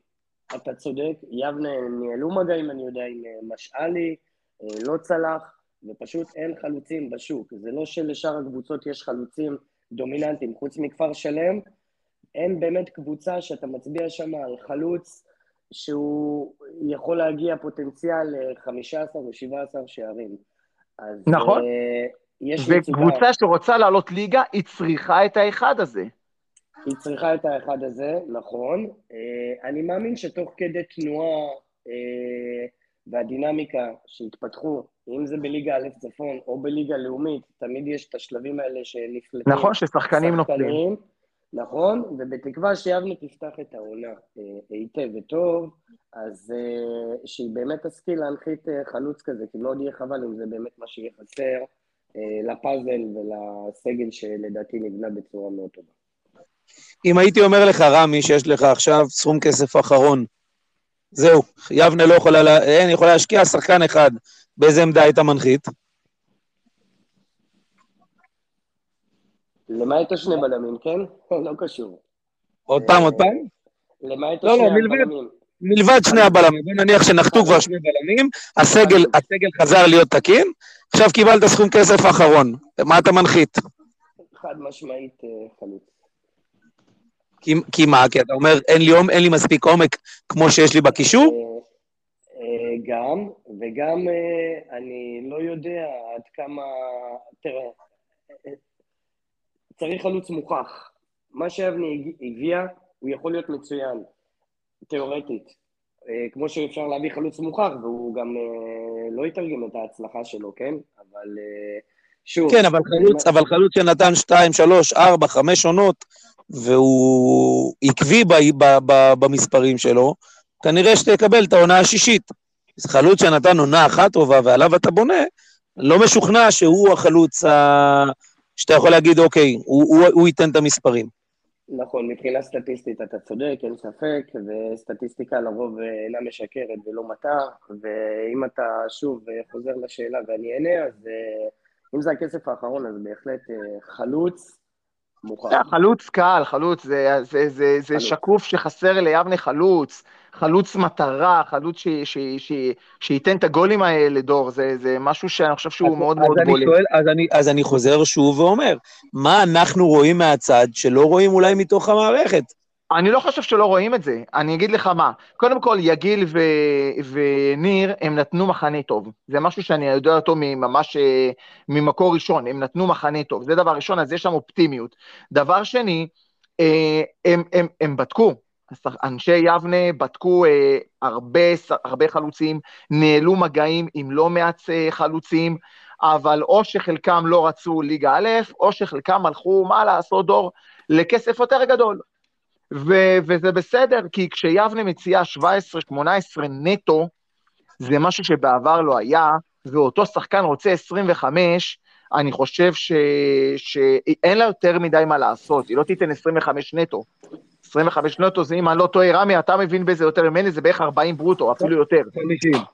[0.57, 1.69] אתה צודק, יבנה
[2.01, 4.17] ניהלו מגעים, אני יודע, עם משאלי,
[4.87, 5.59] לא צלח,
[5.89, 7.55] ופשוט אין חלוצים בשוק.
[7.55, 9.57] זה לא שלשאר הקבוצות יש חלוצים
[9.93, 11.61] דומיננטיים, חוץ מכפר שלם,
[12.35, 15.25] אין באמת קבוצה שאתה מצביע שם על חלוץ
[15.73, 16.55] שהוא
[16.89, 20.37] יכול להגיע פוטנציאל ל-15 או 17 שערים.
[20.99, 21.63] אז, נכון.
[22.41, 26.05] יש וקבוצה שרוצה לעלות ליגה, היא צריכה את האחד הזה.
[26.87, 28.87] היא צריכה את האחד הזה, נכון.
[29.13, 31.49] אה, אני מאמין שתוך כדי תנועה
[31.89, 32.67] אה,
[33.07, 38.81] והדינמיקה שהתפתחו, אם זה בליגה א' צפון או בליגה לאומית, תמיד יש את השלבים האלה
[38.85, 39.53] שנפלטים.
[39.53, 40.97] נכון, ששחקנים נופלים.
[41.53, 45.71] נכון, ובתקווה שיבנה תפתח את העונה אה, היטב וטוב,
[46.13, 46.53] אז
[47.25, 51.11] שהיא באמת תשכיל להנחית חלוץ כזה, כי מאוד יהיה חבל אם זה באמת מה שיהיה
[51.21, 51.65] חסר.
[52.17, 55.89] אה, לפאזל ולסגל שלדעתי נבנה בצורה מאוד טובה.
[57.05, 60.25] אם הייתי אומר לך, רמי, שיש לך עכשיו סכום כסף אחרון,
[61.11, 62.63] זהו, יבנה לא יכולה, לה...
[62.63, 64.11] אין, יכולה להשקיע שחקן אחד,
[64.57, 65.69] באיזה עמדה היית מנחית?
[69.69, 70.99] למעט השני בלמים, כן?
[71.45, 72.03] לא קשור.
[72.65, 73.37] עוד פעם, עוד פעם?
[74.03, 75.29] למעט השני הבלמים.
[75.61, 80.53] מלבד שני הבלמים, נניח שנחתו כבר שני בלמים, הסגל, הסגל חזר להיות תקין,
[80.95, 82.55] עכשיו קיבלת סכום כסף אחרון,
[82.87, 83.59] מה אתה מנחית?
[84.35, 85.29] חד משמעית אה,
[85.61, 85.83] חלוץ.
[87.73, 88.05] כי מה?
[88.11, 89.97] כי אתה אומר, אין לי, אין לי מספיק עומק
[90.29, 91.63] כמו שיש לי בקישור?
[92.37, 93.29] אה, אה, גם,
[93.61, 93.99] וגם
[94.71, 96.63] אני לא יודע עד כמה...
[97.43, 97.71] תראה,
[99.79, 100.91] צריך חלוץ מוכח.
[101.31, 102.67] מה שאבני הביאה,
[102.99, 104.03] הוא יכול להיות מצוין.
[104.89, 105.64] תיאורטית.
[106.09, 110.75] אה, כמו שאפשר להביא חלוץ מוכח, והוא גם אה, לא יתרגם את ההצלחה שלו, כן?
[110.99, 111.79] אבל אה,
[112.25, 112.51] שוב...
[112.51, 116.05] כן, אבל חלוץ, אבל חלוץ שנתן 2, 3, 4, 5 עונות,
[116.51, 120.15] והוא עקבי ב, ב, ב, במספרים שלו,
[120.63, 122.23] כנראה שתקבל את העונה השישית.
[122.79, 125.25] אז חלוץ שנתן עונה אחת טובה ועליו אתה בונה,
[125.77, 128.05] לא משוכנע שהוא החלוץ ה...
[128.57, 131.24] שאתה יכול להגיד, אוקיי, הוא, הוא, הוא ייתן את המספרים.
[131.69, 137.49] נכון, מבחינה סטטיסטית אתה צודק, אין ספק, וסטטיסטיקה לרוב אינה משקרת ולא מטעה,
[137.81, 141.49] ואם אתה שוב חוזר לשאלה ואני אענה, אז אה,
[141.95, 144.64] אם זה הכסף האחרון, אז בהחלט אה, חלוץ
[145.25, 145.49] מוכן.
[145.71, 148.03] חלוץ קל, חלוץ, זה, זה, זה, זה חלוץ.
[148.03, 152.53] שקוף שחסר ליבנה חלוץ, חלוץ מטרה, חלוץ ש, ש, ש,
[153.01, 156.39] שייתן את הגולים האלה, דור, זה, זה משהו שאני חושב שהוא אז, מאוד אז מאוד
[156.47, 156.85] בולט.
[156.93, 158.77] אז, אני, אז אני חוזר שוב ואומר,
[159.13, 162.45] מה אנחנו רואים מהצד שלא רואים אולי מתוך המערכת?
[162.93, 165.13] אני לא חושב שלא רואים את זה, אני אגיד לך מה.
[165.37, 166.39] קודם כל, יגיל ו...
[167.13, 169.13] וניר, הם נתנו מחנה טוב.
[169.29, 171.31] זה משהו שאני יודע אותו ממש אה,
[171.69, 173.43] ממקור ראשון, הם נתנו מחנה טוב.
[173.43, 174.97] זה דבר ראשון, אז יש שם אופטימיות.
[175.33, 176.09] דבר שני,
[176.61, 178.35] אה, הם, הם, הם בדקו,
[179.05, 181.41] אנשי יבנה בדקו אה, הרבה,
[181.85, 185.57] הרבה חלוצים, ניהלו מגעים עם לא מעט חלוצים,
[186.03, 188.29] אבל או שחלקם לא רצו ליגה א',
[188.61, 190.53] או שחלקם הלכו, מה לעשות, דור,
[190.89, 192.01] לכסף יותר גדול.
[192.73, 195.23] ו- וזה בסדר, כי כשיבנה מציעה
[195.93, 195.99] 17-18
[196.49, 197.09] נטו,
[197.79, 199.31] זה משהו שבעבר לא היה,
[199.67, 201.79] ואותו שחקן רוצה 25,
[202.15, 202.93] אני חושב ש...
[203.57, 207.03] שאין לה יותר מדי מה לעשות, היא לא תיתן 25 נטו.
[207.65, 210.81] 25 נטו זה אם אני לא טועה, רמי, אתה מבין בזה יותר ממני, זה בערך
[210.81, 212.03] 40 ברוטו, אפילו יותר.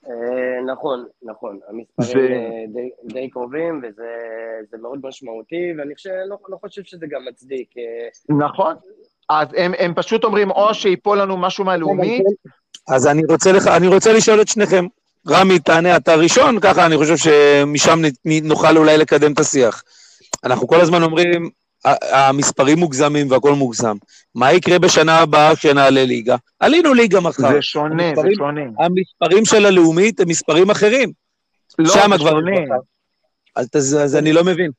[0.06, 5.94] אה, נכון, נכון, המספרים אה, די קרובים, וזה מאוד משמעותי, ואני
[6.28, 7.74] לא, לא חושב שזה גם מצדיק.
[7.78, 8.74] אה, נכון.
[9.30, 12.22] אז הם, הם פשוט אומרים, או שיפול לנו משהו מהלאומית.
[12.88, 14.86] אז אני רוצה, לך, אני רוצה לשאול את שניכם.
[15.28, 18.02] רמי, תענה אתה ראשון, ככה אני חושב שמשם
[18.42, 19.82] נוכל אולי לקדם את השיח.
[20.44, 21.50] אנחנו כל הזמן אומרים,
[22.12, 23.96] המספרים מוגזמים והכל מוגזם.
[24.34, 26.36] מה יקרה בשנה הבאה כשנעלה ליגה?
[26.60, 27.52] עלינו ליגה מחר.
[27.52, 28.60] זה שונה, המספרים, זה שונה.
[28.78, 31.12] המספרים של הלאומית הם מספרים אחרים.
[31.78, 32.52] לא, זה שונה.
[33.56, 34.70] אז, אז אני לא מבין.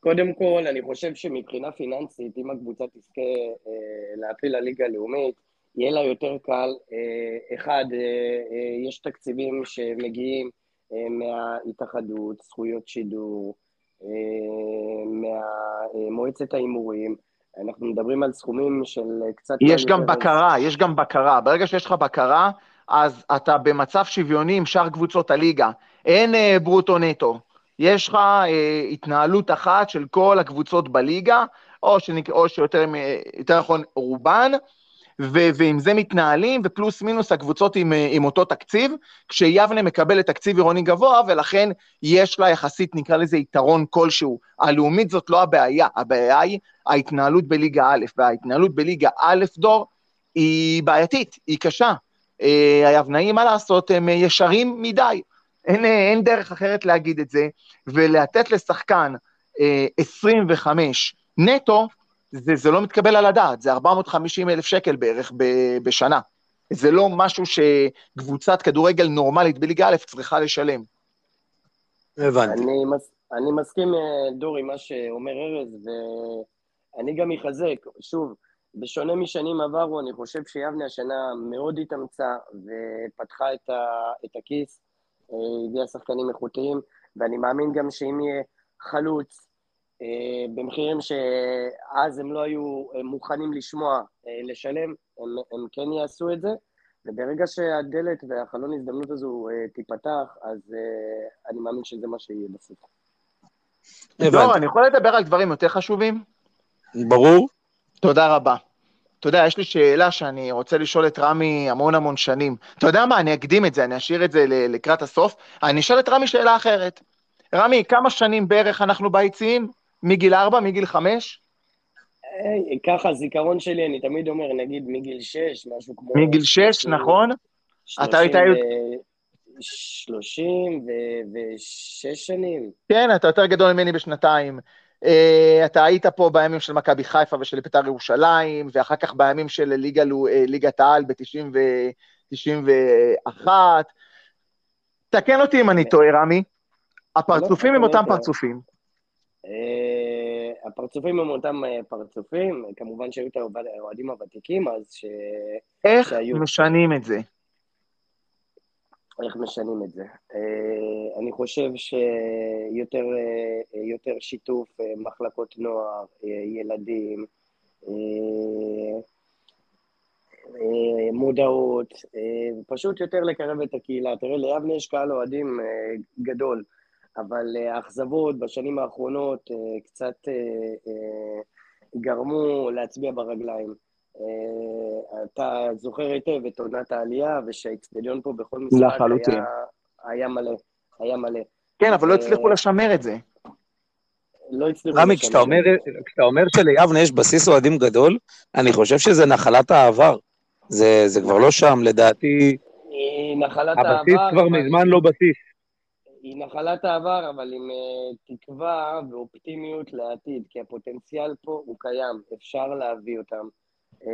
[0.00, 3.20] קודם כל, אני חושב שמבחינה פיננסית, אם הקבוצה תזכה
[3.66, 5.34] אה, להפיל לליגה הלאומית,
[5.76, 6.70] יהיה לה יותר קל.
[6.92, 10.50] אה, אחד, אה, אה, יש תקציבים שמגיעים
[10.92, 13.54] אה, מההתאחדות, זכויות שידור,
[14.04, 14.08] אה,
[15.94, 17.16] ממועצת ההימורים.
[17.62, 19.54] אנחנו מדברים על סכומים של קצת...
[19.60, 21.40] יש גם בקרה, יש גם בקרה.
[21.40, 22.50] ברגע שיש לך בקרה,
[22.88, 25.70] אז אתה במצב שוויוני עם שאר קבוצות הליגה.
[26.04, 27.38] אין אה, ברוטו נטו.
[27.80, 31.44] יש לך אה, התנהלות אחת של כל הקבוצות בליגה,
[31.82, 32.30] או, שנק...
[32.30, 32.86] או שיותר
[33.58, 34.52] נכון רובן,
[35.20, 38.92] ו- ועם זה מתנהלים, ופלוס מינוס הקבוצות עם, אה, עם אותו תקציב,
[39.28, 41.68] כשיבנה מקבלת תקציב עירוני גבוה, ולכן
[42.02, 44.38] יש לה יחסית, נקרא לזה, יתרון כלשהו.
[44.60, 49.86] הלאומית זאת לא הבעיה, הבעיה היא ההתנהלות בליגה א', וההתנהלות בליגה א', דור,
[50.34, 51.92] היא בעייתית, היא קשה.
[52.42, 55.22] אה, היבנאים, מה לעשות, הם ישרים מדי.
[55.64, 57.48] אין, אין דרך אחרת להגיד את זה,
[57.86, 59.12] ולתת לשחקן
[59.60, 61.88] אה, 25 נטו,
[62.32, 65.44] זה, זה לא מתקבל על הדעת, זה 450 אלף שקל בערך ב,
[65.82, 66.20] בשנה.
[66.72, 70.82] זה לא משהו שקבוצת כדורגל נורמלית בליגה א' צריכה לשלם.
[72.18, 72.62] הבנתי.
[72.62, 75.88] אני, מס, אני מסכים, אה, דור, עם מה שאומר ארז,
[76.96, 78.34] ואני גם אחזק, שוב,
[78.74, 83.84] בשונה משנים עברו, אני חושב שיבנה השנה מאוד התאמצה ופתחה את, ה,
[84.24, 84.89] את הכיס אה,
[85.68, 86.80] הביאה שחקנים איכותיים,
[87.16, 88.42] ואני מאמין גם שאם יהיה
[88.80, 89.48] חלוץ
[90.02, 96.40] אה, במחירים שאז הם לא היו מוכנים לשמוע, אה, לשלם, הם, הם כן יעשו את
[96.40, 96.48] זה,
[97.06, 100.74] וברגע שהדלת והחלון הזדמנות הזו תיפתח, אז
[101.50, 102.78] אני מאמין שזה מה שיהיה בסוף.
[104.20, 106.24] לא, אני יכול לדבר על דברים יותר חשובים?
[107.08, 107.48] ברור.
[108.00, 108.56] תודה רבה.
[109.20, 112.56] אתה יודע, יש לי שאלה שאני רוצה לשאול את רמי המון המון שנים.
[112.78, 115.36] אתה יודע מה, אני אקדים את זה, אני אשאיר את זה לקראת הסוף.
[115.62, 117.00] אני אשאל את רמי שאלה אחרת.
[117.54, 119.68] רמי, כמה שנים בערך אנחנו ביציעים?
[120.02, 121.40] מגיל ארבע, מגיל חמש?
[122.86, 126.12] ככה, זיכרון שלי, אני תמיד אומר, נגיד מגיל שש, משהו כמו...
[126.14, 127.30] מגיל שש, נכון?
[128.04, 128.32] אתה היית...
[129.60, 130.86] שלושים
[131.32, 132.70] ושש שנים.
[132.88, 134.60] כן, אתה יותר גדול ממני בשנתיים.
[135.04, 139.74] Uh, אתה היית פה בימים של מכבי חיפה ושל בית"ר ירושלים, ואחר כך בימים של
[139.74, 140.06] ליגה, uh,
[140.46, 143.48] ליגת העל ב-91.
[145.10, 146.42] תקן אותי אם אני טועה, רמי.
[147.16, 148.60] הפרצופים הם אותם פרצופים.
[149.46, 155.04] Uh, הפרצופים הם אותם פרצופים, כמובן שהיו את האוהדים הוותיקים אז ש...
[155.84, 156.14] איך.
[156.34, 157.20] משנים את זה?
[159.22, 160.04] איך משנים את זה.
[160.34, 167.24] אה, אני חושב שיותר אה, שיתוף אה, מחלקות נוער, ילדים,
[171.12, 171.94] מודעות,
[172.66, 174.16] פשוט יותר לקרב את הקהילה.
[174.16, 175.60] תראה, ליבנה יש קהל אוהדים
[176.22, 176.64] גדול,
[177.16, 179.50] אבל האכזבות בשנים האחרונות
[179.84, 180.14] קצת
[181.96, 183.74] גרמו להצביע ברגליים.
[185.24, 189.44] אתה זוכר היטב את עונת העלייה, ושהאיצטדיון פה בכל משחק היה,
[190.04, 190.56] היה מלא,
[190.98, 191.40] היה מלא.
[191.78, 193.16] כן, אבל לא הצליחו לשמר את זה.
[194.50, 194.98] לא הצליחו...
[194.98, 195.60] רמי, כשאתה אומר,
[196.06, 198.18] כשאתה אומר שליבנה יש בסיס אוהדים גדול,
[198.54, 200.16] אני חושב שזה נחלת העבר.
[200.68, 202.56] זה, זה כבר לא שם, לדעתי...
[203.36, 203.88] נחלת העבר...
[203.88, 205.36] הבסיס כבר מזמן לא בסיס.
[206.22, 212.66] היא נחלת העבר, אבל עם uh, תקווה ואופטימיות לעתיד, כי הפוטנציאל פה הוא קיים, אפשר
[212.66, 213.48] להביא אותם.
[214.02, 214.06] Uh,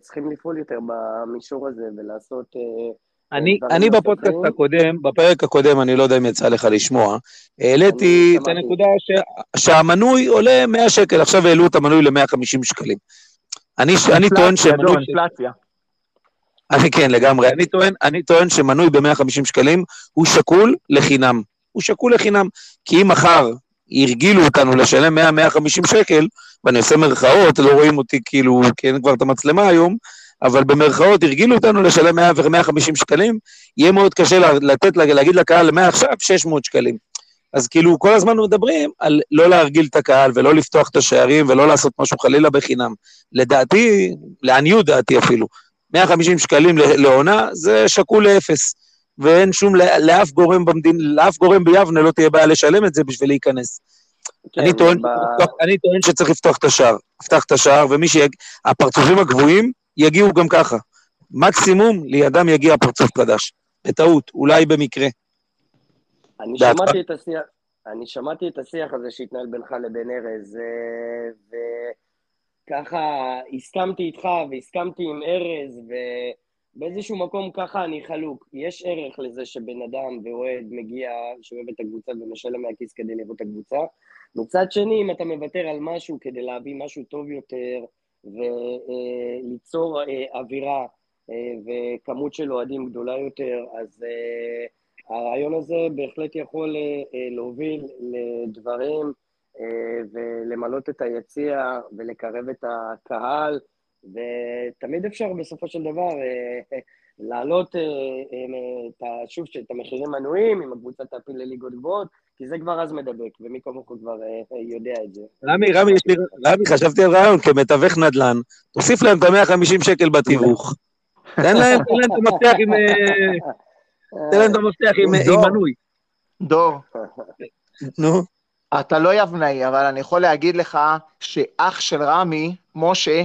[0.00, 2.46] צריכים לפעול יותר במישור הזה ולעשות...
[2.56, 2.94] Uh,
[3.32, 7.18] אני, אני בפודקאסט הקודם, בפרק הקודם, אני לא יודע אם יצא לך לשמוע,
[7.60, 9.10] העליתי את הנקודה ש,
[9.56, 12.98] שהמנוי עולה 100 שקל, עכשיו העלו את המנוי ל-150 שקלים.
[13.78, 14.96] אני, אני טוען שמנוי...
[14.96, 15.50] אינפלציה.
[16.70, 17.48] אני כן, לגמרי.
[17.48, 21.42] אני טוען, אני טוען שמנוי ב-150 שקלים הוא שקול לחינם.
[21.72, 22.48] הוא שקול לחינם.
[22.84, 23.50] כי אם מחר
[23.94, 26.26] הרגילו אותנו לשלם 100-150 שקל,
[26.64, 29.96] ואני עושה מרכאות, לא רואים אותי כאילו, כי אין כבר את המצלמה היום,
[30.42, 33.38] אבל במרכאות הרגילו אותנו לשלם 100 ו-150 שקלים,
[33.76, 36.96] יהיה מאוד קשה לתת, להגיד לקהל, מעכשיו 600 שקלים.
[37.54, 41.68] אז כאילו, כל הזמן מדברים על לא להרגיל את הקהל ולא לפתוח את השערים ולא
[41.68, 42.94] לעשות משהו חלילה בחינם.
[43.32, 45.46] לדעתי, לעניות דעתי אפילו,
[45.94, 48.74] 150 שקלים לעונה זה שקול לאפס.
[49.18, 53.28] ואין שום, לאף גורם במדין, לאף גורם ביבנה לא תהיה בעיה לשלם את זה בשביל
[53.28, 53.80] להיכנס.
[54.52, 55.06] כן, אני, טוען, ב...
[55.60, 56.96] אני טוען שצריך לפתוח את השער.
[57.22, 58.34] לפתח את השער, ומי שיג...
[58.64, 60.76] הפרצופים הגבוהים יגיעו גם ככה.
[61.30, 63.52] מקסימום לידם יגיע פרצוף חדש.
[63.86, 65.06] בטעות, אולי במקרה.
[66.40, 67.42] אני שמעתי את, השיח,
[67.86, 71.58] אני שמעתי את השיח הזה שהתנהל בינך לבין ארז, אה,
[72.68, 75.80] וככה הסכמתי איתך והסכמתי עם ארז,
[76.76, 78.48] ובאיזשהו מקום ככה אני חלוק.
[78.52, 81.10] יש ערך לזה שבן אדם ואוהד מגיע,
[81.42, 83.78] שאוהב את הקבוצה ומשלם מהכיס כדי לראות את הקבוצה.
[84.36, 87.84] מצד שני, אם אתה מוותר על משהו כדי להביא משהו טוב יותר,
[88.24, 90.86] וליצור אה, אווירה
[91.30, 94.66] אה, וכמות של אוהדים גדולה יותר, אז אה,
[95.16, 96.76] הרעיון הזה בהחלט יכול
[97.30, 99.12] להוביל לדברים
[100.12, 103.60] ולמלות את היציע ולקרב את הקהל,
[104.04, 106.08] ותמיד אפשר בסופו של דבר
[107.18, 107.74] להעלות
[109.28, 113.60] שוב את המחירים מנויים, אם הקבוצה תעפיל לליגות גבוהות, כי זה כבר אז מדבק, ומי
[113.64, 115.20] כמוך כבר אה, יודע את זה.
[115.44, 116.14] רמי, רמי, יש לי,
[116.46, 118.36] רמי, חשבתי על רעיון, כמתווך נדל"ן,
[118.72, 120.74] תוסיף להם את ה-150 שקל בתיווך.
[121.36, 122.72] תן להם, את המפתח עם...
[122.72, 122.78] אה,
[124.30, 125.10] תן להם את המפתח עם
[125.40, 125.72] מנוי.
[126.42, 126.72] דור.
[127.98, 128.22] נו.
[128.80, 130.78] אתה לא יבנאי, אבל אני יכול להגיד לך
[131.20, 133.22] שאח של רמי, משה,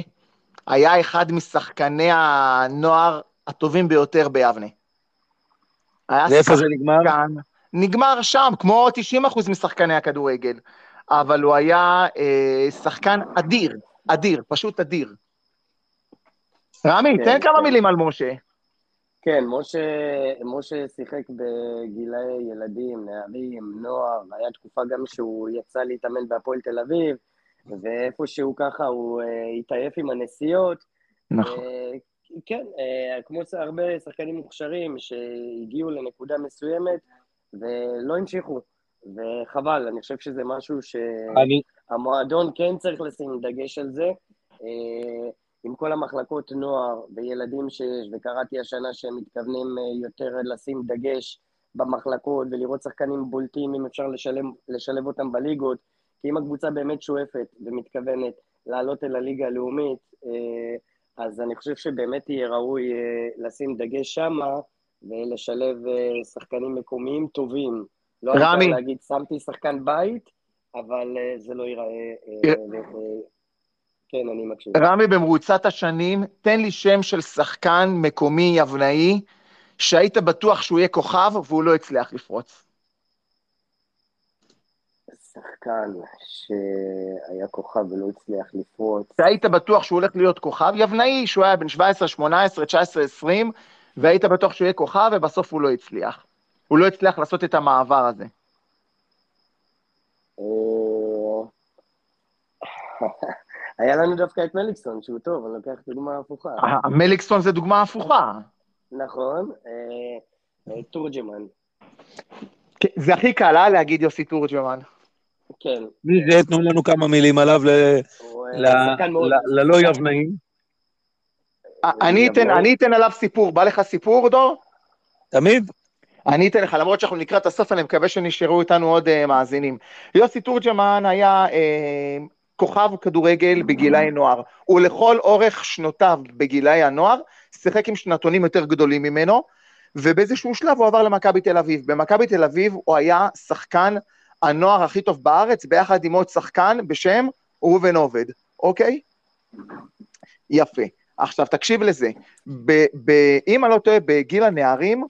[0.67, 4.67] היה אחד משחקני הנוער הטובים ביותר ביבנה.
[6.10, 6.99] ואיפה זה נגמר?
[7.73, 8.88] נגמר שם, כמו
[9.25, 10.60] 90% משחקני הכדורגל.
[11.10, 13.77] אבל הוא היה אה, שחקן אדיר,
[14.08, 15.13] אדיר, פשוט אדיר.
[16.86, 17.41] רמי, כן, תן כן.
[17.41, 18.32] כמה מילים על משה.
[19.21, 19.80] כן, משה,
[20.43, 27.15] משה שיחק בגילאי ילדים, נערים, נוער, היה תקופה גם שהוא יצא להתאמן בהפועל תל אביב,
[27.82, 30.77] ואיפשהו ככה הוא אה, התעייף עם הנסיעות.
[31.32, 31.60] נכון.
[31.60, 31.91] אה,
[32.45, 36.99] כן, אה, כמו הרבה שחקנים מוכשרים שהגיעו לנקודה מסוימת,
[37.53, 38.62] ולא המשיכו,
[39.03, 42.56] וחבל, אני חושב שזה משהו שהמועדון אני...
[42.56, 44.12] כן צריך לשים דגש על זה.
[45.63, 49.67] עם כל המחלקות נוער וילדים שיש, וקראתי השנה שהם מתכוונים
[50.03, 51.41] יותר לשים דגש
[51.75, 55.77] במחלקות ולראות שחקנים בולטים אם אפשר לשלב, לשלב אותם בליגות,
[56.21, 58.34] כי אם הקבוצה באמת שואפת ומתכוונת
[58.65, 60.75] לעלות אל הליגה הלאומית, אה,
[61.17, 62.93] אז אני חושב שבאמת יהיה ראוי
[63.38, 64.60] לשים דגש שמה,
[65.03, 67.86] ולשלב אה, שחקנים מקומיים טובים.
[68.23, 68.65] לא רמי.
[68.65, 70.30] אני להגיד, שמתי שחקן בית,
[70.75, 71.86] אבל אה, זה לא ייראה...
[72.43, 72.53] אה,
[74.10, 74.77] כן, אני מקשיב.
[74.77, 79.21] רמי, במרוצת השנים, תן לי שם של שחקן מקומי יבנאי,
[79.77, 82.66] שהיית בטוח שהוא יהיה כוכב והוא לא הצליח לפרוץ.
[85.41, 89.08] שחקן שהיה כוכב ולא הצליח לפרוץ.
[89.21, 93.52] שהיית בטוח שהוא הולך להיות כוכב יבנאי, שהוא היה בן 17, 18, 19, 20,
[93.97, 96.26] והיית בטוח שהוא יהיה כוכב, ובסוף הוא לא הצליח.
[96.67, 98.26] הוא לא הצליח לעשות את המעבר הזה.
[103.80, 106.50] היה לנו דווקא את מליקסון, שהוא טוב, אני לוקח דוגמה הפוכה.
[106.50, 108.34] אה, מליקסון זה דוגמה הפוכה.
[108.91, 111.43] נכון, אה, תורג'מן.
[112.80, 114.80] כן, זה הכי קל, אה, להגיד יוסי תורג'מן.
[115.60, 115.84] כן.
[116.04, 116.43] מי זה?
[116.43, 118.00] תנו לנו כמה מילים עליו אה,
[119.48, 120.48] ללא יבנאים.
[122.02, 124.62] אני אתן, אני אתן עליו סיפור, בא לך סיפור, דור?
[125.30, 125.72] תמיד?
[126.28, 129.78] אני אתן לך, למרות שאנחנו לקראת הסוף, אני מקווה שנשארו איתנו עוד uh, מאזינים.
[130.15, 131.52] יוסי תורג'מן היה uh,
[132.56, 134.41] כוכב כדורגל בגילאי נוער.
[134.65, 137.20] הוא לכל אורך שנותיו בגילאי הנוער,
[137.56, 139.43] שיחק עם שנתונים יותר גדולים ממנו,
[139.96, 141.82] ובאיזשהו שלב הוא עבר למכבי תל אביב.
[141.86, 143.96] במכבי תל אביב הוא היה שחקן
[144.43, 147.28] הנוער הכי טוב בארץ, ביחד עם עוד שחקן בשם
[147.63, 148.26] ראובן עובד,
[148.63, 149.00] אוקיי?
[150.50, 150.82] יפה.
[151.17, 152.10] עכשיו, תקשיב לזה.
[152.47, 155.04] ב- ב- אם אני לא טועה, בגיל הנערים,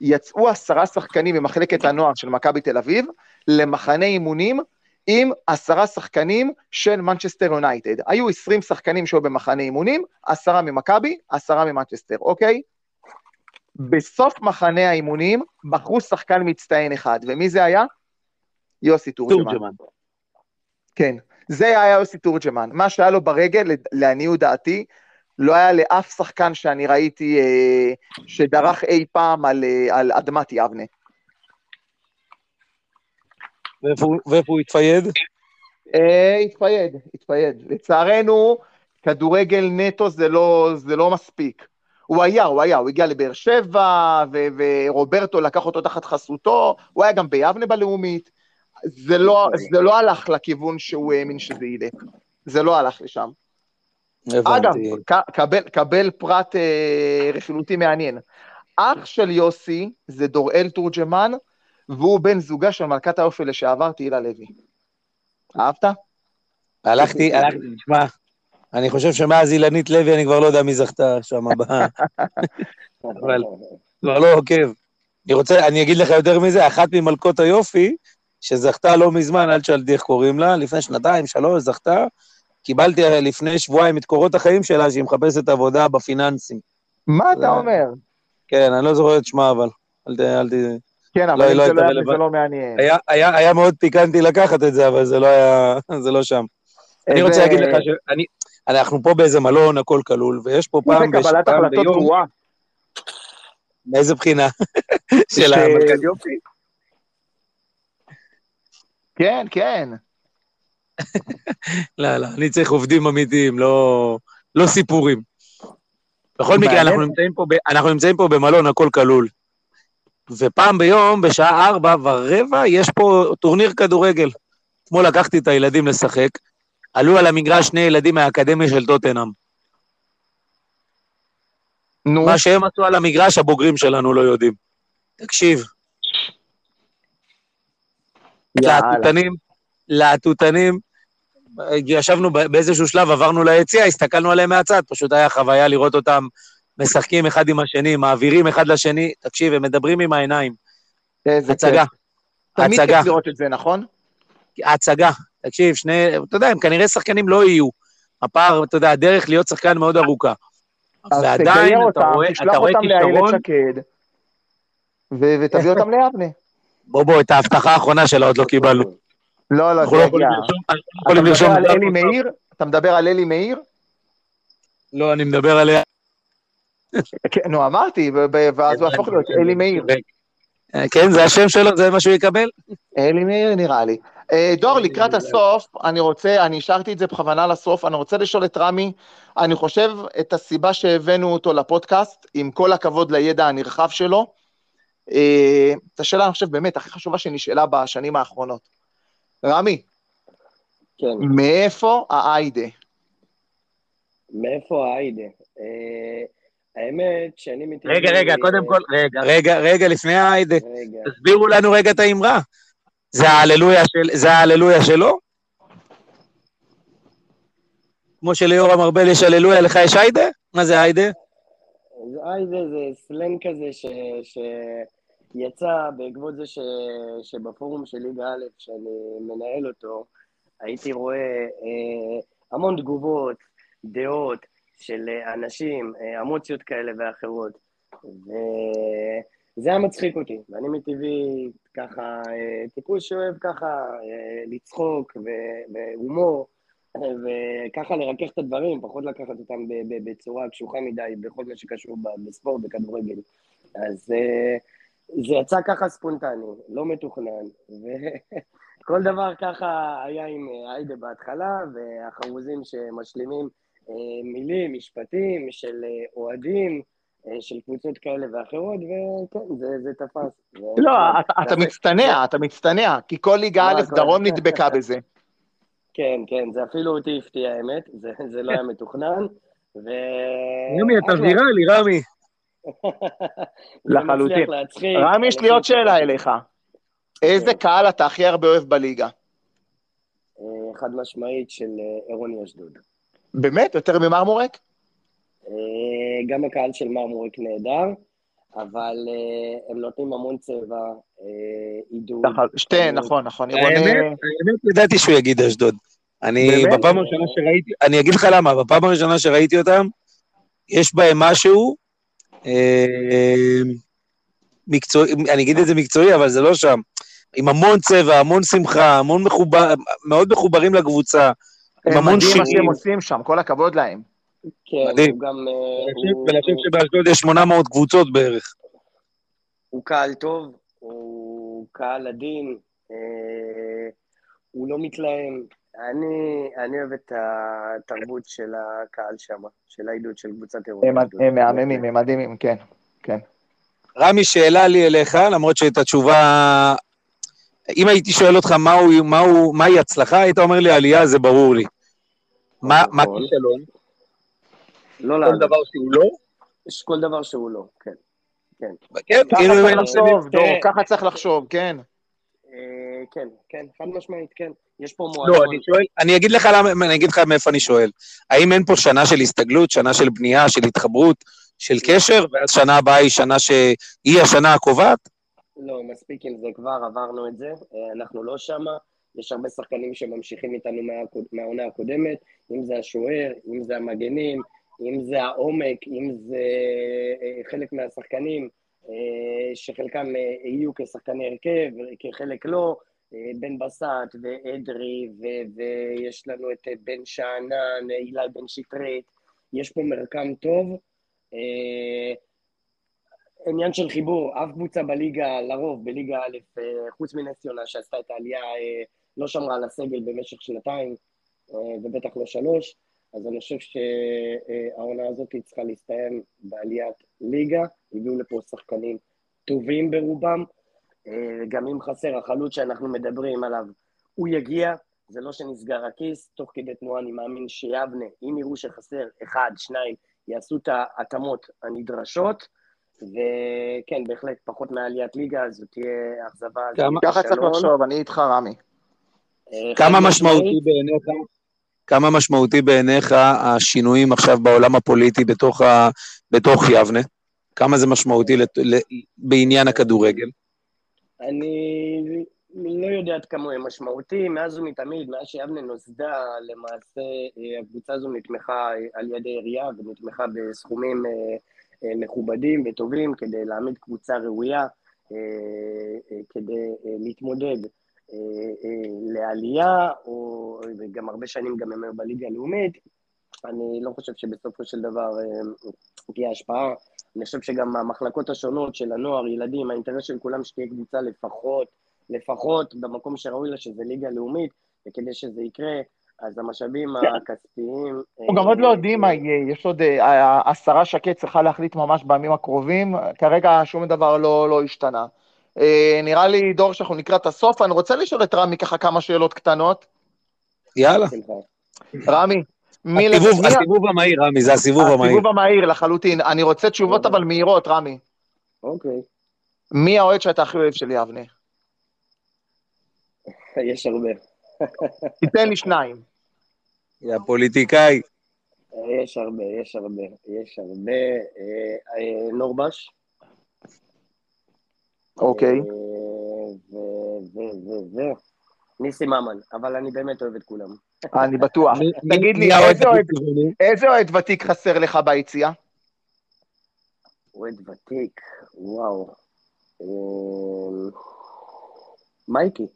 [0.00, 3.06] יצאו עשרה שחקנים ממחלקת הנוער של מכבי תל אביב
[3.48, 4.60] למחנה אימונים
[5.06, 7.96] עם עשרה שחקנים של מנצ'סטר יונייטד.
[8.06, 12.62] היו עשרים שחקנים שהיו במחנה אימונים, עשרה ממכבי, עשרה ממנצ'סטר, אוקיי?
[13.76, 17.84] בסוף מחנה האימונים בחרו שחקן מצטיין אחד, ומי זה היה?
[18.82, 19.44] יוסי תורג'מן.
[19.44, 19.70] תורג'מן.
[20.94, 21.16] כן,
[21.48, 22.70] זה היה יוסי תורג'מן.
[22.72, 24.84] מה שהיה לו ברגל, לעניות דעתי,
[25.38, 27.92] לא היה לאף שחקן שאני ראיתי אה,
[28.26, 30.82] שדרך אי פעם על, אה, על אדמת יבנה.
[33.82, 35.04] ואיפה הוא- ואיפה הוא התפייד?
[35.94, 37.56] אה, התפייד, התפייד.
[37.70, 38.58] לצערנו,
[39.02, 41.66] כדורגל נטו זה לא, זה לא מספיק.
[42.06, 47.04] הוא היה, הוא היה, הוא הגיע לבאר שבע, ו- ורוברטו לקח אותו תחת חסותו, הוא
[47.04, 48.30] היה גם ביבנה בלאומית.
[48.84, 51.94] זה לא, זה לא הלך לכיוון שהוא האמין שזה ילך.
[52.46, 53.30] זה לא הלך לשם.
[54.28, 54.90] אגב, הבנתי.
[55.06, 58.18] ק- קבל, קבל פרט אה, רכילותי מעניין.
[58.76, 61.32] אח של יוסי זה דוראל תורג'מן,
[61.88, 64.46] והוא בן זוגה של מלכת האופי לשעבר, תהילה לוי.
[65.58, 65.84] אהבת?
[66.84, 68.04] הלכתי, הלכתי, תשמע,
[68.74, 71.62] אני חושב שמאז אילנית לוי אני כבר לא יודע מי זכתה שם ב...
[73.04, 73.42] אבל-
[74.00, 74.72] כבר לא עוקב.
[75.26, 77.96] אני רוצה, אני אגיד לך יותר מזה, אחת ממלכות היופי,
[78.50, 82.04] שזכתה לא מזמן, אל תשאלתי איך קוראים לה, לפני שנתיים, שלוש, זכתה,
[82.62, 86.58] קיבלתי לפני שבועיים את קורות החיים שלה, שהיא מחפשת עבודה בפיננסים.
[87.06, 87.84] מה אתה זה- אומר?
[88.48, 89.68] כן, אני לא זוכר את שמה, אבל.
[90.08, 90.20] אל ת...
[90.20, 90.52] אל ת...
[91.14, 91.72] כן, לא, אבל אם לא זה
[92.04, 92.80] לא לא מעניין.
[92.80, 96.44] היה, היה, היה מאוד פיקנטי לקחת את זה, אבל זה לא היה, זה לא שם.
[97.08, 98.24] אני רוצה איזה- להגיד לך שאני,
[98.68, 102.24] אנחנו פה באיזה מלון, הכל כלול, ויש פה פעם, איזה בש- קבלת החלטות גרועה.
[103.86, 104.48] מאיזה בחינה?
[105.34, 106.30] של ש- המרכז יופי?
[109.16, 109.88] כן, כן.
[111.98, 114.18] לא, לא, אני צריך עובדים אמיתיים, לא,
[114.54, 115.22] לא סיפורים.
[116.38, 116.80] בכל מקרה.
[116.80, 119.28] אנחנו נמצאים, פה ב, אנחנו נמצאים פה במלון, הכל כלול.
[120.30, 124.30] ופעם ביום, בשעה ארבע ורבע, יש פה טורניר כדורגל.
[124.84, 126.28] אתמול לקחתי את הילדים לשחק,
[126.94, 129.28] עלו על המגרש שני ילדים מהאקדמיה של טוטנאם.
[132.06, 134.52] נו, מה שהם עשו על המגרש, הבוגרים שלנו לא יודעים.
[135.16, 135.64] תקשיב.
[138.62, 139.32] להטוטנים,
[139.88, 140.78] להטוטנים,
[141.86, 146.26] ישבנו באיזשהו שלב, עברנו ליציע, הסתכלנו עליהם מהצד, פשוט היה חוויה לראות אותם
[146.78, 150.52] משחקים אחד עם השני, מעבירים אחד לשני, תקשיב, הם מדברים עם העיניים.
[151.26, 151.84] איזה הצגה.
[152.56, 152.98] תמיד הצגה.
[152.98, 153.84] כיף לראות את זה, נכון?
[154.64, 155.10] הצגה.
[155.46, 157.68] תקשיב, שני, אתה יודע, הם כנראה שחקנים לא יהיו.
[158.22, 160.32] הפער, אתה יודע, הדרך להיות שחקן מאוד ארוכה.
[161.12, 163.80] אז ועדיין, תגייר אתה אותם, רואה, תשלח אתה רואה אותם לאיילת כישרון, שקד,
[165.12, 166.26] ו- ותביא אותם ליבנה.
[166.86, 168.84] בוא בוא, את ההבטחה האחרונה שלה עוד לא קיבלנו.
[169.50, 170.28] לא, לא, זה לא יגיע.
[171.02, 172.00] יכולים לרשום, אנחנו לא אתה יכולים מדבר.
[172.00, 172.30] על אלי מאיר?
[172.56, 173.58] אתה מדבר על אלי מאיר?
[174.92, 175.82] לא, אני מדבר עליה.
[177.30, 178.10] כן, נו, אמרתי,
[178.56, 179.84] ואז הוא הפוך להיות אלי מאיר.
[180.90, 182.48] כן, זה השם שלו, זה מה שהוא יקבל?
[182.98, 183.96] אלי מאיר נראה לי.
[184.32, 188.44] אה, דור, לקראת הסוף, אני רוצה, אני השארתי את זה בכוונה לסוף, אני רוצה לשאול
[188.44, 188.92] את רמי,
[189.38, 194.35] אני חושב את הסיבה שהבאנו אותו לפודקאסט, עם כל הכבוד לידע הנרחב שלו, אה,
[195.08, 198.68] את השאלה, אני חושב, באמת, הכי חשובה שנשאלה בשנים האחרונות.
[199.44, 199.82] רמי,
[200.98, 202.66] כן, מאיפה האיידה?
[204.30, 205.22] מאיפה האיידה?
[205.60, 206.24] אה,
[206.76, 207.96] האמת שאני מטבעי...
[207.96, 212.38] רגע, רגע, קודם כל, רגע, רגע, רגע, לפני ההיידה, רגע, תסבירו לנו רגע את האמרה.
[213.10, 215.18] זה ההללויה של, זה ההללויה שלו?
[218.20, 220.28] כמו שליורם ארבל יש הללויה, לך יש היידה?
[220.54, 221.06] מה זה היידה?
[221.06, 224.38] אז איידה זה סלנג כזה ש...
[225.36, 226.58] שיצא בעקבות זה ש...
[227.22, 230.04] שבפורום של ליגה א', שאני מנהל אותו,
[230.60, 232.20] הייתי רואה אה,
[232.52, 233.36] המון תגובות,
[233.84, 234.38] דעות
[234.78, 237.58] של אה, אנשים, אה, אמוציות כאלה ואחרות.
[239.56, 245.16] וזה היה מצחיק אותי, ואני מטבעי ככה, אה, טיפוס שאוהב ככה אה, לצחוק
[245.74, 246.46] והומור,
[247.22, 249.68] וככה לרכך את הדברים, פחות לקחת אותם
[250.04, 253.20] בצורה קשוחה מדי בכל מה שקשור בספורט, בכדורגל.
[253.74, 254.56] אז אה,
[255.08, 257.44] זה יצא ככה ספונטני, לא מתוכנן,
[258.86, 263.48] כל דבר ככה היה עם אה, היידה בהתחלה, והחרוזים שמשלימים
[263.90, 263.94] אה,
[264.24, 266.82] מילים, משפטים של אה, אוהדים,
[267.40, 270.60] של קבוצות כאלה ואחרות, וכן, זה, זה תפס.
[270.76, 274.98] לא, אתה, אתה מצטנע, אתה מצטנע, כי כל ליגה א' דרום נדבקה בזה.
[275.94, 279.26] כן, כן, זה אפילו אותי הפתיע האמת, זה, זה לא היה מתוכנן.
[279.76, 279.88] ו...
[280.80, 282.00] רמי, אתה ויראלי, רמי.
[283.84, 284.46] לחלוטין.
[284.96, 286.30] רמי, יש לי עוד שאלה אליך.
[287.22, 287.54] איזה.
[287.54, 289.08] קהל אתה הכי הרבה אוהב בליגה?
[290.40, 290.44] אה,
[290.74, 292.78] חד משמעית של אה, עירוני אשדוד.
[293.34, 293.74] באמת?
[293.74, 294.58] יותר ממרמורק?
[295.48, 295.54] אה,
[296.26, 297.94] גם הקהל של מרמורק נהדר,
[298.54, 298.96] אבל
[299.68, 300.80] הם נותנים המון צבע,
[301.90, 302.22] עידוד.
[302.56, 303.50] שתי, נכון, נכון.
[303.50, 304.18] האמת,
[304.70, 305.74] ידעתי שהוא יגיד אשדוד.
[306.22, 309.86] אני בפעם הראשונה שראיתי, אני אגיד לך למה, בפעם הראשונה שראיתי אותם,
[310.68, 311.76] יש בהם משהו,
[314.68, 316.80] מקצועי, אני אגיד את זה מקצועי, אבל זה לא שם.
[317.36, 319.74] עם המון צבע, המון שמחה, המון מחובר,
[320.08, 321.32] מאוד מחוברים לקבוצה,
[321.86, 322.42] עם המון שירים.
[322.42, 324.02] מדהים מה שהם עושים שם, כל הכבוד להם.
[324.64, 325.10] כן, מדהים.
[325.10, 325.48] הוא גם...
[325.48, 328.54] אה, ולחשוב שבאשדוד יש 800 קבוצות בערך.
[329.70, 332.58] הוא קהל טוב, הוא קהל עדין,
[332.90, 332.96] אה,
[334.50, 335.42] הוא לא מתלהם.
[335.78, 340.86] אני, אני אוהב את התרבות של הקהל שם, של העידוד של קבוצת אירופה.
[341.20, 342.56] הם מהממים, הם מדהימים, כן,
[343.02, 343.18] כן.
[343.98, 346.74] רמי, שאלה לי אליך, למרות שאת התשובה
[347.76, 351.64] אם הייתי שואל אותך מהו, מהו, מהי הצלחה, היית אומר לי עלייה, זה ברור לי.
[352.62, 353.22] מה נכון.
[353.22, 353.60] כישלון?
[355.00, 356.10] לא כל דבר שהוא לא?
[356.66, 357.90] יש כל דבר שהוא לא, כן.
[358.58, 358.74] כן.
[359.06, 361.76] כן, ככה צריך לחשוב, דור, ככה צריך לחשוב, כן.
[362.52, 364.52] אה, כן, כן, חד משמעית, כן.
[364.80, 365.36] יש פה מועדון.
[365.36, 367.90] לא, אני שואל, אני אגיד לך למה, אני אגיד לך מאיפה אני שואל.
[368.30, 371.16] האם אין פה שנה של הסתגלות, שנה של בנייה, של התחברות,
[371.58, 374.98] של קשר, ואז שנה הבאה היא שנה שהיא השנה הקובעת?
[375.56, 378.76] לא, מספיק עם זה כבר, עברנו את זה, אה, אנחנו לא שמה.
[379.18, 380.82] יש הרבה שחקנים שממשיכים איתנו
[381.32, 382.18] מהעונה הקודמת,
[382.52, 384.42] אם זה השוער, אם זה המגנים,
[384.80, 386.42] אם זה העומק, אם זה
[387.22, 388.48] אה, חלק מהשחקנים
[388.88, 390.06] אה, שחלקם
[390.44, 392.76] יהיו כשחקני הרכב, כחלק לא,
[393.12, 395.08] בן בסט ואדרי,
[395.56, 399.04] ויש לנו את בן שאנן, אילי בן שטרית,
[399.52, 400.78] יש פה מרקם טוב.
[403.46, 408.10] עניין של חיבור, אף קבוצה בליגה, לרוב, בליגה א', אה, חוץ מנס ציונה שעשתה את
[408.10, 408.82] העלייה, אה,
[409.16, 410.94] לא שמרה על הסגל במשך שנתיים,
[411.54, 412.76] אה, ובטח לא שלוש,
[413.14, 418.98] אז אני חושב שהעונה הזאת צריכה להסתיים בעליית ליגה, הביאו לפה שחקנים
[419.44, 420.44] טובים ברובם,
[421.48, 423.64] גם אם חסר החלוץ שאנחנו מדברים עליו,
[424.14, 424.74] הוא יגיע,
[425.08, 429.94] זה לא שנסגר הכיס, תוך כדי תנועה אני מאמין שיבנה, אם יראו שחסר אחד, שניים,
[430.28, 432.48] יעשו את ההתאמות הנדרשות,
[432.96, 436.62] וכן, בהחלט, פחות מעליית ליגה, זו תהיה אכזבה.
[437.04, 438.54] ככה צריך לחשוב, אני איתך, רמי.
[439.52, 441.04] אה, כמה משמעותי בעיניך,
[441.86, 445.88] כמה משמעותי בעיניך השינויים עכשיו בעולם הפוליטי בתוך, ה,
[446.30, 447.00] בתוך יבנה?
[447.56, 448.76] כמה זה משמעותי לת, ל,
[449.18, 450.26] בעניין הכדורגל?
[451.20, 457.00] אני לא יודע עד כמה הוא משמעותי, מאז ומתמיד, מאז שיבנה נוסדה, למעשה
[457.38, 461.36] אה, הקבוצה הזו נתמכה על ידי עירייה ונתמכה בסכומים אה,
[461.84, 464.66] אה, מכובדים וטובים כדי להעמיד קבוצה ראויה,
[466.30, 467.56] כדי להתמודד
[469.14, 472.72] לעלייה, או, וגם הרבה שנים גם הם בליגה הלאומית.
[473.44, 475.10] אני לא חושב שבסופו של דבר
[476.14, 476.74] תהיה השפעה.
[477.16, 481.68] אני חושב שגם המחלקות השונות של הנוער, ילדים, האינטרס של כולם שתהיה קבוצה לפחות,
[482.10, 484.50] לפחות במקום שראוי לה שזה ליגה לאומית,
[484.88, 485.80] וכדי שזה יקרה,
[486.20, 487.08] אז המשאבים כן.
[487.16, 488.02] הכספיים...
[488.20, 492.04] אנחנו גם עוד לא יודעים מה יהיה, יש עוד, אה, השרה שקד צריכה להחליט ממש
[492.04, 495.06] בימים הקרובים, כרגע שום דבר לא, לא השתנה.
[495.58, 499.34] אה, נראה לי, דור, שאנחנו לקראת הסוף, אני רוצה לשאול את רמי ככה כמה שאלות
[499.34, 499.86] קטנות.
[500.76, 501.06] יאללה.
[502.08, 502.42] רמי, מי...
[502.86, 505.12] הסיבוב, הסיבוב המהיר, רמי, זה הסיבוב המהיר.
[505.12, 506.20] הסיבוב המהיר לחלוטין.
[506.20, 507.98] אני רוצה תשובות אבל מהירות, רמי.
[508.62, 509.02] אוקיי.
[509.72, 511.20] מי האוהד שאתה הכי אוהב של יבנה?
[513.72, 514.08] יש הרבה.
[515.20, 515.96] תיתן לי שניים.
[517.02, 518.00] יא פוליטיקאי.
[519.02, 520.92] יש הרבה, יש הרבה, יש הרבה.
[520.92, 522.90] אה, אה, נורבש.
[525.16, 525.58] אוקיי.
[525.58, 525.64] אה,
[526.72, 528.35] ו...
[528.80, 530.68] ניסי ממן, אבל אני באמת אוהב את כולם.
[531.14, 531.78] אני בטוח.
[532.10, 532.50] תגיד לי,
[533.60, 535.50] איזה אוהד ותיק חסר לך ביציאה?
[537.34, 538.20] אוהד ותיק,
[538.54, 539.10] וואו.
[542.28, 542.66] מייקי.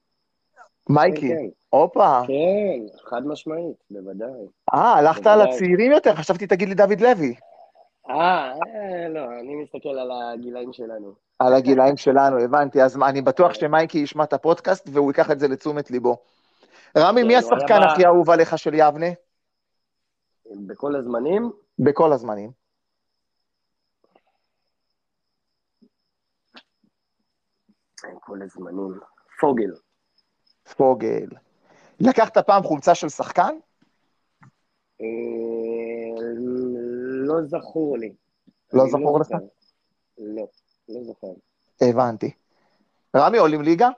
[0.89, 1.29] מייקי.
[1.29, 1.49] כן, כן.
[1.71, 2.21] הופה.
[2.27, 4.47] כן, חד משמעית, בוודאי.
[4.75, 7.35] אה, הלכת על הצעירים יותר, חשבתי תגיד לי דוד לוי.
[8.11, 11.15] אה, אה, לא, אני מסתכל על הגילאים שלנו.
[11.39, 12.83] על הגילאים שלנו, הבנתי.
[12.83, 16.17] אז אני בטוח שמייקי ישמע את הפודקאסט והוא ייקח את זה לתשומת ליבו.
[16.99, 19.07] רמי, מי כן, השחקן הכי אהוב עליך של יבנה?
[20.67, 22.51] בכל הזמנים, בכל הזמנים.
[28.21, 29.01] כל הזמנים.
[29.41, 29.71] פוגל.
[30.77, 31.27] פוגל.
[32.01, 33.55] לקחת פעם חולצה של שחקן?
[37.31, 38.13] לא זכור לי.
[38.73, 39.27] לא זכור לך?
[39.27, 39.45] זוכר.
[40.19, 40.47] לא,
[40.89, 41.33] לא זוכר.
[41.81, 42.31] הבנתי.
[43.17, 43.89] רמי, עולים ליגה?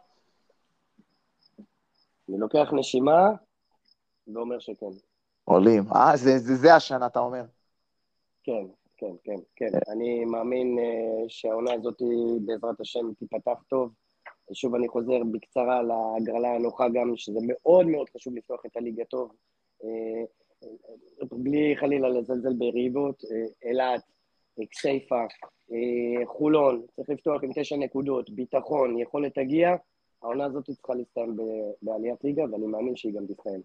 [2.28, 3.30] אני לוקח נשימה
[4.28, 4.86] ואומר שכן.
[5.44, 5.82] עולים.
[5.94, 7.44] אה, זה, זה, זה השנה, אתה אומר.
[8.42, 8.66] כן,
[8.96, 9.78] כן, כן, כן.
[9.88, 12.02] אני מאמין אה, שהעונה הזאת,
[12.46, 13.92] בעזרת השם, תיפתח טוב.
[14.52, 19.32] שוב, אני חוזר בקצרה להגרלה הנוחה גם, שזה מאוד מאוד חשוב לפתוח את הליגה טוב.
[19.84, 20.24] אה,
[21.32, 24.00] בלי חלילה לזלזל ביריבות, אה, אילת,
[24.60, 25.22] אה, כסייפה,
[25.72, 29.74] אה, חולון, צריך לפתוח עם תשע נקודות, ביטחון, יכולת תגיע.
[30.22, 33.60] העונה הזאת צריכה להסתיים ב- בעליית ליגה, ואני מאמין שהיא גם תסתיים.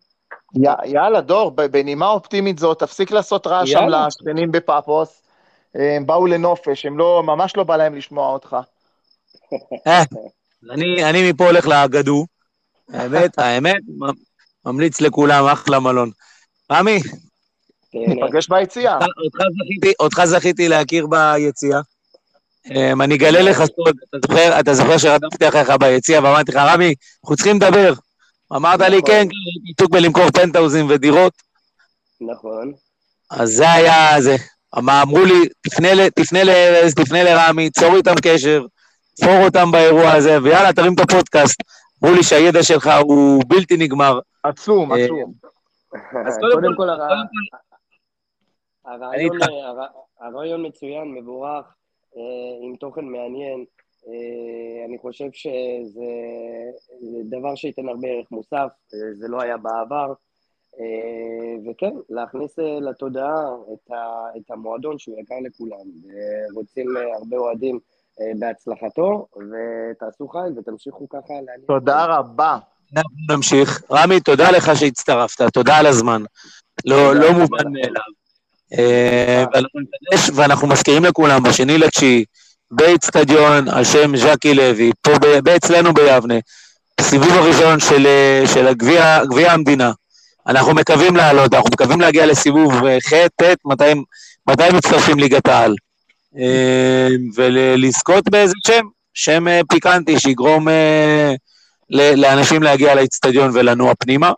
[0.56, 3.88] י, יאללה, דור, בנימה אופטימית זאת, תפסיק לעשות רעש שם.
[3.90, 5.22] לשכנים בפאפוס.
[5.76, 8.58] הם באו לנופש, הם לא, ממש לא בא להם לשמוע אותך.
[9.88, 10.04] אה,
[10.72, 12.26] אני, אני מפה הולך לאגדו.
[12.90, 13.82] האמת, האמת,
[14.66, 16.12] ממליץ לכולם, אחלה מלון.
[16.72, 17.00] רמי,
[17.92, 18.24] תהנה.
[18.24, 19.00] ניפגש ביציאה.
[20.00, 21.80] אותך זכיתי, להכיר ביציאה.
[22.76, 26.94] אמ, אני אגלה לך סוד, אתה זוכר, אתה זוכר שרדפתי אחריך ביציאה ואמרתי לך, רמי,
[27.24, 27.94] אנחנו צריכים לדבר.
[28.56, 29.02] אמרת לי, נכון.
[29.02, 31.34] כן, כן, עיסוק בלמכור פנטהאוזים ודירות.
[32.22, 32.74] נכון.
[33.32, 34.36] אז זה היה זה.
[34.76, 35.50] מה אמרו לי,
[36.16, 38.66] תפנה לארז, תפנה לרמי, צור איתם קשר,
[39.16, 41.64] תפור אותם באירוע הזה, ויאללה, תרים את הפודקאסט.
[42.04, 44.20] אמרו לי שהידע שלך הוא בלתי נגמר.
[44.44, 45.34] עצום, אה, עצום.
[46.26, 46.90] אז קודם כל-
[50.20, 51.76] הרעיון, מצוין, מבורך,
[52.18, 52.22] אה,
[52.62, 53.66] עם תוכן מעניין.
[54.08, 56.12] אה, אני חושב שזה
[57.02, 60.14] זה דבר שייתן הרבה ערך מוסף, אה, זה לא היה בעבר.
[61.70, 65.86] וכן, להכניס לתודעה את, ה, את המועדון שהוא יקר לכולם.
[66.54, 67.80] ורוצים אה, הרבה אוהדים
[68.40, 71.68] בהצלחתו, ותעשו חי ותמשיכו ככה להניע.
[71.68, 72.58] תודה רבה.
[73.30, 73.82] נמשיך.
[73.92, 76.24] רמי, תודה לך שהצטרפת, תודה על הזמן.
[76.86, 78.18] לא, לא מובן מאליו.
[78.74, 79.44] אה,
[80.36, 82.26] ואנחנו מזכירים לכולם, בשני לתשיעי,
[82.72, 85.12] באיצטדיון על שם ז'קי לוי, פה
[85.56, 86.36] אצלנו ביבנה,
[87.00, 89.92] בסיבוב הראשון של, אה, גביע המדינה.
[90.48, 93.56] אנחנו מקווים לעלות, אנחנו מקווים להגיע לסיבוב אה, ח', ט',
[94.48, 95.76] מתי, מצטרפים ליגת העל.
[97.36, 100.68] ולזכות באיזה שם, שם פיקנטי שיגרום
[101.90, 104.32] לאנשים להגיע לאיצטדיון ולנוע פנימה.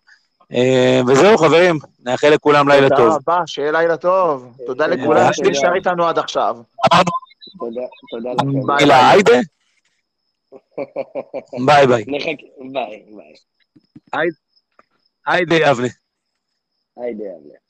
[0.54, 3.16] אה, וזהו חברים, נאחל לכולם לילה תודה טוב.
[3.16, 4.54] רבה, שיהיה לילה טוב.
[4.58, 5.34] תודה תודה, לכולם תודה.
[5.34, 6.58] שנשאר איתנו עד עכשיו.
[7.60, 7.82] תודה,
[8.12, 8.68] תודה לכם.
[8.68, 9.43] ביי.
[11.66, 12.04] ביי ביי.
[12.74, 13.39] ביי, ביי.
[15.28, 15.88] היידה יבנה.
[16.97, 17.68] היידה, יבנה.